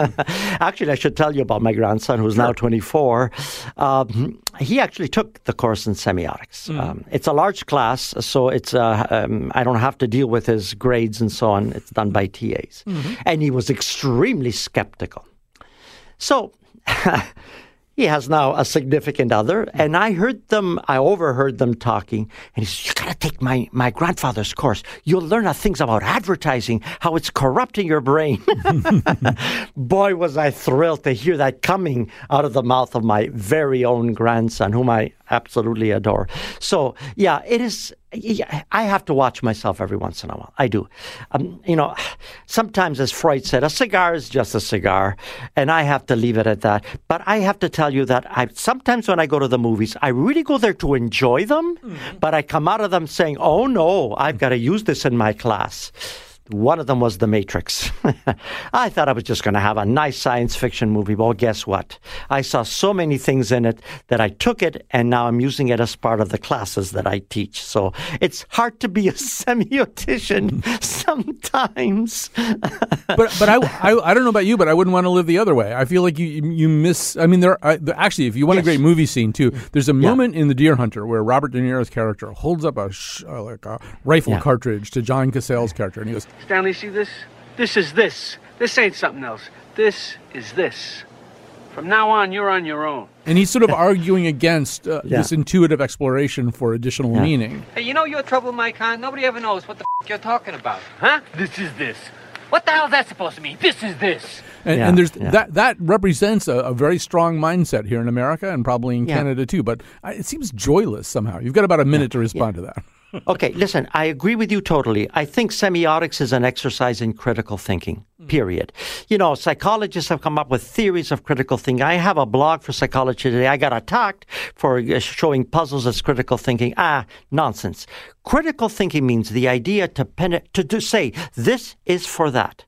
actually, 0.60 0.92
I 0.92 0.96
should 0.96 1.16
tell 1.16 1.36
you 1.36 1.44
about 1.44 1.62
my 1.62 1.74
grandson, 1.74 2.20
who's 2.20 2.38
now 2.38 2.54
24. 2.54 3.32
Um, 3.78 4.42
he 4.60 4.80
actually 4.80 5.10
took 5.10 5.44
the 5.44 5.54
course 5.54 5.86
in 5.86 5.94
semiotics. 5.94 6.70
Mm. 6.70 6.80
Um, 6.80 7.06
it's 7.12 7.28
a 7.28 7.34
large 7.34 7.68
class, 7.68 8.16
so 8.20 8.50
it's 8.50 8.74
uh, 8.74 9.06
um, 9.12 9.52
I 9.54 9.64
don't 9.64 9.80
have 9.80 9.98
to 10.00 10.08
deal 10.08 10.28
with 10.28 10.48
his 10.48 10.74
grades 10.74 11.22
and 11.22 11.32
so 11.32 11.52
on. 11.52 11.72
It's 11.74 11.92
done 11.92 12.10
by 12.10 12.26
TAs, 12.26 12.84
mm-hmm. 12.88 13.14
and 13.28 13.44
he 13.44 13.52
was 13.52 13.70
extremely 13.70 14.52
skeptical. 14.52 15.24
So. 16.18 16.54
He 17.98 18.04
has 18.04 18.30
now 18.30 18.54
a 18.54 18.64
significant 18.64 19.32
other, 19.32 19.64
hmm. 19.64 19.82
and 19.82 19.98
I 19.98 20.12
heard 20.12 20.48
them, 20.50 20.80
I 20.88 20.98
overheard 20.98 21.58
them 21.58 21.74
talking, 21.74 22.30
and 22.56 22.64
he 22.64 22.66
said, 22.66 22.90
You 22.90 22.94
gotta 22.94 23.18
take 23.18 23.42
my, 23.42 23.68
my 23.72 23.90
grandfather's 23.90 24.54
course. 24.54 24.84
You'll 25.04 25.24
learn 25.24 25.48
a 25.48 25.54
things 25.56 25.82
about 25.82 26.04
advertising, 26.04 26.82
how 27.00 27.16
it's 27.16 27.32
corrupting 27.32 27.88
your 27.88 28.02
brain. 28.02 28.44
Boy, 29.76 30.14
was 30.14 30.38
I 30.38 30.52
thrilled 30.52 31.06
to 31.06 31.12
hear 31.12 31.38
that 31.38 31.64
coming 31.64 32.12
out 32.30 32.46
of 32.46 32.54
the 32.54 32.62
mouth 32.62 32.94
of 32.94 33.04
my 33.04 33.30
very 33.34 33.84
own 33.84 34.14
grandson, 34.14 34.74
whom 34.74 34.92
I 34.92 35.14
absolutely 35.30 35.92
adore. 35.92 36.28
So, 36.60 36.96
yeah, 37.16 37.42
it 37.48 37.62
is. 37.62 37.94
I 38.72 38.84
have 38.84 39.04
to 39.06 39.14
watch 39.14 39.44
myself 39.44 39.82
every 39.82 39.98
once 39.98 40.24
in 40.24 40.30
a 40.30 40.34
while. 40.34 40.54
I 40.58 40.68
do. 40.68 40.88
Um, 41.32 41.60
you 41.66 41.76
know, 41.76 41.94
sometimes, 42.46 43.00
as 43.00 43.12
Freud 43.12 43.46
said, 43.46 43.64
a 43.64 43.70
cigar 43.70 44.16
is 44.16 44.30
just 44.30 44.56
a 44.56 44.62
cigar, 44.62 45.18
and 45.56 45.70
I 45.70 45.84
have 45.84 46.06
to 46.08 46.16
leave 46.16 46.38
it 46.38 46.48
at 46.48 46.62
that. 46.62 46.86
But 47.08 47.22
I 47.26 47.40
have 47.40 47.60
to 47.60 47.70
tell 47.70 47.94
you 47.94 48.06
that 48.06 48.26
I 48.30 48.48
sometimes 48.54 49.08
when 49.08 49.20
I 49.20 49.26
go 49.26 49.40
to 49.40 49.48
the 49.48 49.60
movies, 49.60 49.98
I 50.02 50.10
really 50.10 50.44
go 50.44 50.58
there 50.58 50.74
to 50.76 50.94
enjoy 50.94 51.46
them, 51.46 51.78
mm-hmm. 51.78 52.18
but 52.20 52.34
I 52.34 52.42
come 52.42 52.68
out 52.68 52.82
of 52.82 52.92
them 52.92 53.08
saying, 53.08 53.38
"Oh 53.40 53.68
no, 53.68 54.16
I've 54.16 54.38
got 54.38 54.50
to 54.50 54.58
use 54.58 54.86
this 54.86 55.06
in 55.06 55.18
my 55.18 55.34
class." 55.34 55.92
One 56.50 56.80
of 56.80 56.88
them 56.88 57.00
was 57.00 57.18
The 57.18 57.28
Matrix. 57.28 57.92
I 58.74 58.90
thought 58.90 59.10
I 59.10 59.12
was 59.12 59.24
just 59.24 59.44
going 59.44 59.54
to 59.54 59.60
have 59.60 59.78
a 59.78 59.86
nice 59.86 60.18
science 60.18 60.56
fiction 60.56 60.90
movie. 60.90 61.16
Well, 61.16 61.34
guess 61.34 61.68
what? 61.68 62.00
I 62.30 62.42
saw 62.42 62.64
so 62.64 62.94
many 62.94 63.18
things 63.18 63.52
in 63.52 63.66
it 63.66 63.82
that 64.08 64.22
I 64.22 64.30
took 64.30 64.62
it 64.62 64.86
and 64.92 65.10
now 65.10 65.28
I'm 65.28 65.40
using 65.40 65.70
it 65.70 65.80
as 65.80 65.96
part 65.96 66.22
of 66.22 66.30
the 66.30 66.38
classes 66.38 66.92
that 66.92 67.06
I 67.08 67.20
teach. 67.20 67.62
So 67.62 67.94
it's 68.22 68.46
hard 68.50 68.80
to 68.80 68.88
be 68.88 69.08
a 69.08 69.12
semiotician 69.14 70.64
sometimes. 70.84 72.30
but 73.08 73.36
but 73.40 73.50
I, 73.50 73.56
I, 73.56 74.12
I, 74.12 74.14
don't 74.14 74.24
know 74.24 74.30
about 74.30 74.46
you, 74.46 74.58
but 74.58 74.68
I 74.68 74.74
wouldn't 74.74 74.94
want 74.94 75.06
to 75.06 75.10
live 75.10 75.26
the 75.26 75.38
other 75.38 75.56
way. 75.56 75.74
I 75.74 75.86
feel 75.86 76.02
like 76.02 76.18
you 76.20 76.28
you 76.28 76.70
miss. 76.70 77.18
I 77.18 77.28
mean, 77.28 77.40
there 77.40 77.64
are, 77.64 77.78
actually, 77.96 78.28
if 78.28 78.36
you 78.36 78.46
want 78.46 78.58
yes. 78.58 78.66
a 78.66 78.68
great 78.70 78.80
movie 78.80 79.06
scene 79.06 79.34
too, 79.34 79.52
mm. 79.52 79.72
there's 79.72 79.90
a 79.90 79.94
moment 79.94 80.36
yeah. 80.36 80.42
in 80.42 80.48
The 80.48 80.56
Deer 80.56 80.76
Hunter 80.76 81.06
where 81.06 81.24
Robert 81.24 81.52
De 81.52 81.60
Niro's 81.60 81.90
character 81.90 82.32
holds 82.32 82.66
up 82.66 82.78
a 82.78 82.92
sh- 82.92 83.24
like 83.24 83.66
a 83.66 83.80
rifle 84.06 84.34
yeah. 84.34 84.40
cartridge 84.40 84.92
to 84.92 85.02
John 85.02 85.32
Cazale's 85.32 85.74
character, 85.74 86.02
and 86.02 86.10
he 86.10 86.14
goes. 86.14 86.28
Stanley, 86.46 86.74
see 86.74 86.90
this? 86.90 87.10
This 87.58 87.78
is 87.78 87.94
this. 87.94 88.38
This 88.60 88.78
ain't 88.78 88.96
something 88.96 89.24
else. 89.24 89.42
This 89.76 90.16
is 90.34 90.54
this. 90.54 91.04
From 91.74 91.88
now 91.88 92.10
on, 92.10 92.32
you're 92.32 92.50
on 92.50 92.66
your 92.66 92.88
own. 92.88 93.08
And 93.28 93.38
he's 93.38 93.50
sort 93.52 93.64
of 93.64 93.70
arguing 93.70 94.26
against 94.26 94.88
uh, 94.88 95.02
Yeah. 95.04 95.18
this 95.18 95.32
intuitive 95.32 95.80
exploration 95.80 96.52
for 96.52 96.74
additional 96.74 97.14
Yeah. 97.14 97.22
meaning. 97.22 97.66
Hey, 97.76 97.82
you 97.82 97.94
know 97.94 98.06
you're 98.06 98.24
trouble, 98.24 98.52
my 98.52 98.72
kind. 98.72 99.00
Nobody 99.02 99.26
ever 99.26 99.40
knows 99.40 99.68
what 99.68 99.78
the 99.78 99.86
f- 100.02 100.10
you're 100.10 100.18
talking 100.18 100.56
about, 100.56 100.80
huh? 101.00 101.20
This 101.38 101.60
is 101.60 101.72
this. 101.78 101.98
What 102.50 102.66
the 102.66 102.72
hell 102.72 102.86
is 102.86 102.92
that 102.92 103.08
supposed 103.10 103.36
to 103.36 103.42
mean? 103.42 103.58
This 103.62 103.84
is 103.84 103.96
this. 103.98 104.42
And, 104.66 104.80
Yeah, 104.80 104.88
and 104.90 104.98
there's 104.98 105.16
yeah. 105.16 105.30
that 105.32 105.54
that 105.56 105.76
represents 105.80 106.48
a, 106.48 106.60
a 106.60 106.74
very 106.74 106.98
strong 106.98 107.38
mindset 107.38 107.86
here 107.86 108.02
in 108.02 108.08
America 108.08 108.52
and 108.52 108.64
probably 108.64 108.98
in 108.98 109.06
Yeah. 109.08 109.18
Canada 109.18 109.46
too. 109.46 109.62
But 109.64 109.82
uh, 110.04 110.14
it 110.16 110.26
seems 110.26 110.52
joyless 110.52 111.08
somehow. 111.08 111.40
You've 111.40 111.54
got 111.54 111.66
about 111.66 111.80
a 111.82 111.86
minute 111.86 112.10
to 112.14 112.20
respond 112.20 112.56
to 112.56 112.62
that. 112.62 112.84
Okay, 113.28 113.52
listen, 113.54 113.88
I 113.94 114.06
agree 114.06 114.36
with 114.36 114.52
you 114.52 114.62
totally. 114.62 115.10
I 115.14 115.26
think 115.26 115.52
semiotics 115.52 116.22
is 116.22 116.34
an 116.34 116.44
exercise 116.44 117.02
in 117.02 117.14
critical 117.14 117.58
thinking, 117.58 118.06
period. 118.28 118.74
You 119.08 119.18
know, 119.18 119.36
psychologists 119.36 120.10
have 120.10 120.22
come 120.22 120.38
up 120.38 120.50
with 120.50 120.64
theories 120.64 121.12
of 121.12 121.24
critical 121.24 121.58
thinking. 121.58 121.84
I 121.84 121.96
have 121.96 122.18
a 122.18 122.26
blog 122.26 122.62
for 122.62 122.74
psychology 122.74 123.32
today. 123.32 123.48
I 123.48 123.58
got 123.58 123.74
attacked 123.74 124.26
for 124.56 124.80
uh, 124.80 125.00
showing 125.00 125.46
puzzles 125.46 125.88
as 125.88 126.02
critical 126.02 126.38
thinking. 126.38 126.74
Ah, 126.78 127.06
nonsense. 127.32 127.88
Critical 128.24 128.70
thinking 128.70 129.06
means 129.06 129.30
the 129.30 129.48
idea 129.48 129.88
to, 129.88 130.06
pen- 130.06 130.42
to, 130.54 130.64
to 130.64 130.82
say, 130.82 131.14
this 131.36 131.76
is 131.86 132.06
for 132.06 132.30
that. 132.32 132.66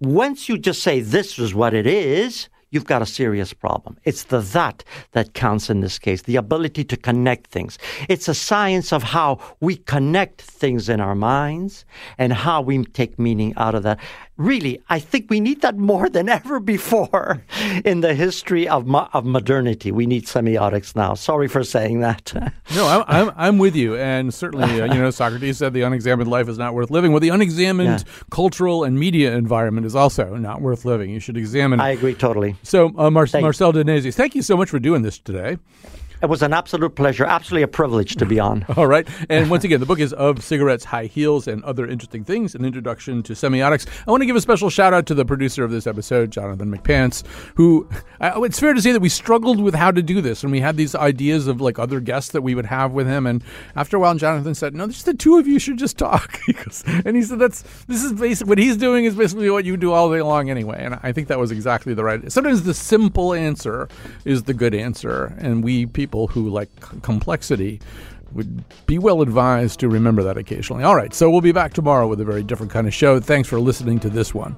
Once 0.00 0.48
you 0.48 0.58
just 0.58 0.82
say, 0.82 1.00
this 1.00 1.38
is 1.38 1.54
what 1.54 1.74
it 1.74 1.86
is, 1.86 2.48
you've 2.70 2.84
got 2.84 3.02
a 3.02 3.06
serious 3.06 3.52
problem. 3.52 3.96
It's 4.04 4.24
the 4.24 4.40
that 4.40 4.84
that 5.12 5.34
counts 5.34 5.70
in 5.70 5.80
this 5.80 5.98
case, 5.98 6.22
the 6.22 6.36
ability 6.36 6.84
to 6.84 6.96
connect 6.96 7.48
things. 7.50 7.78
It's 8.08 8.28
a 8.28 8.34
science 8.34 8.92
of 8.92 9.02
how 9.02 9.38
we 9.60 9.76
connect 9.76 10.42
things 10.42 10.88
in 10.88 11.00
our 11.00 11.14
minds 11.14 11.84
and 12.18 12.32
how 12.32 12.60
we 12.60 12.84
take 12.84 13.18
meaning 13.18 13.54
out 13.56 13.74
of 13.74 13.82
that. 13.84 13.98
Really, 14.38 14.80
I 14.88 15.00
think 15.00 15.28
we 15.30 15.40
need 15.40 15.62
that 15.62 15.76
more 15.76 16.08
than 16.08 16.28
ever 16.28 16.60
before 16.60 17.42
in 17.84 18.02
the 18.02 18.14
history 18.14 18.68
of, 18.68 18.86
mo- 18.86 19.08
of 19.12 19.24
modernity. 19.24 19.90
We 19.90 20.06
need 20.06 20.26
semiotics 20.26 20.94
now. 20.94 21.14
Sorry 21.14 21.48
for 21.48 21.64
saying 21.64 22.00
that. 22.00 22.32
No, 22.74 22.86
I'm, 22.86 23.04
I'm, 23.08 23.34
I'm 23.36 23.58
with 23.58 23.74
you. 23.74 23.96
And 23.96 24.32
certainly, 24.32 24.80
uh, 24.80 24.92
you 24.92 25.00
know, 25.00 25.10
Socrates 25.10 25.56
said 25.58 25.72
the 25.72 25.82
unexamined 25.82 26.30
life 26.30 26.48
is 26.48 26.58
not 26.58 26.74
worth 26.74 26.90
living. 26.90 27.12
Well, 27.12 27.20
the 27.20 27.30
unexamined 27.30 28.04
cultural 28.30 28.84
and 28.84 28.96
media 28.98 29.34
environment 29.34 29.86
is 29.86 29.96
also 29.96 30.36
not 30.36 30.60
worth 30.60 30.84
living. 30.84 31.10
You 31.10 31.18
should 31.18 31.36
examine. 31.38 31.80
I 31.80 31.90
agree 31.90 32.14
totally. 32.14 32.56
So, 32.62 32.92
uh, 32.98 33.10
Mar- 33.10 33.26
Marcel 33.40 33.72
Danesi, 33.72 34.14
thank 34.14 34.34
you 34.34 34.42
so 34.42 34.56
much 34.56 34.68
for 34.68 34.78
doing 34.78 35.00
this 35.02 35.18
today. 35.18 35.56
It 36.20 36.26
was 36.26 36.42
an 36.42 36.52
absolute 36.52 36.94
pleasure, 36.94 37.24
absolutely 37.24 37.62
a 37.62 37.68
privilege 37.68 38.16
to 38.16 38.26
be 38.26 38.40
on. 38.48 38.64
All 38.76 38.86
right. 38.86 39.06
And 39.28 39.50
once 39.50 39.64
again, 39.64 39.80
the 39.80 39.86
book 39.86 40.00
is 40.00 40.12
Of 40.12 40.42
Cigarettes, 40.42 40.84
High 40.84 41.06
Heels, 41.06 41.46
and 41.46 41.62
Other 41.64 41.86
Interesting 41.86 42.24
Things 42.24 42.54
An 42.54 42.64
Introduction 42.64 43.22
to 43.24 43.34
Semiotics. 43.34 43.86
I 44.06 44.10
want 44.10 44.22
to 44.22 44.26
give 44.26 44.36
a 44.36 44.40
special 44.40 44.70
shout 44.70 44.92
out 44.92 45.06
to 45.06 45.14
the 45.14 45.24
producer 45.24 45.64
of 45.64 45.70
this 45.70 45.86
episode, 45.86 46.30
Jonathan 46.30 46.76
McPants, 46.76 47.24
who 47.54 47.88
I, 48.20 48.30
oh, 48.30 48.44
it's 48.44 48.58
fair 48.58 48.74
to 48.74 48.82
say 48.82 48.92
that 48.92 49.00
we 49.00 49.08
struggled 49.08 49.60
with 49.60 49.74
how 49.74 49.90
to 49.90 50.02
do 50.02 50.20
this. 50.20 50.42
And 50.42 50.50
we 50.50 50.60
had 50.60 50.76
these 50.76 50.94
ideas 50.94 51.46
of 51.46 51.60
like 51.60 51.78
other 51.78 52.00
guests 52.00 52.32
that 52.32 52.42
we 52.42 52.54
would 52.54 52.66
have 52.66 52.92
with 52.92 53.06
him. 53.06 53.26
And 53.26 53.44
after 53.76 53.96
a 53.96 54.00
while, 54.00 54.14
Jonathan 54.16 54.54
said, 54.54 54.74
No, 54.74 54.88
just 54.88 55.06
the 55.06 55.14
two 55.14 55.38
of 55.38 55.46
you 55.46 55.58
should 55.58 55.78
just 55.78 55.98
talk. 55.98 56.40
And 57.04 57.16
he 57.16 57.22
said, 57.22 57.38
That's 57.38 57.62
this 57.86 58.02
is 58.02 58.12
basically 58.12 58.48
what 58.48 58.58
he's 58.58 58.76
doing 58.76 59.04
is 59.04 59.14
basically 59.14 59.50
what 59.50 59.64
you 59.64 59.76
do 59.76 59.92
all 59.92 60.10
day 60.10 60.22
long 60.22 60.50
anyway. 60.50 60.78
And 60.80 60.98
I 61.02 61.12
think 61.12 61.28
that 61.28 61.38
was 61.38 61.50
exactly 61.50 61.94
the 61.94 62.04
right. 62.04 62.30
Sometimes 62.30 62.64
the 62.64 62.74
simple 62.74 63.32
answer 63.32 63.88
is 64.24 64.44
the 64.44 64.54
good 64.54 64.74
answer. 64.74 65.36
And 65.38 65.62
we 65.62 65.86
people 66.08 66.26
who 66.28 66.48
like 66.48 66.70
c- 66.82 66.98
complexity 67.02 67.80
would 68.32 68.64
be 68.86 68.98
well 68.98 69.20
advised 69.20 69.80
to 69.80 69.88
remember 69.88 70.22
that 70.22 70.38
occasionally. 70.38 70.82
All 70.82 70.96
right, 70.96 71.12
so 71.12 71.30
we'll 71.30 71.42
be 71.42 71.52
back 71.52 71.74
tomorrow 71.74 72.06
with 72.08 72.20
a 72.20 72.24
very 72.24 72.42
different 72.42 72.72
kind 72.72 72.86
of 72.86 72.94
show. 72.94 73.20
Thanks 73.20 73.48
for 73.48 73.60
listening 73.60 74.00
to 74.00 74.08
this 74.08 74.34
one. 74.34 74.56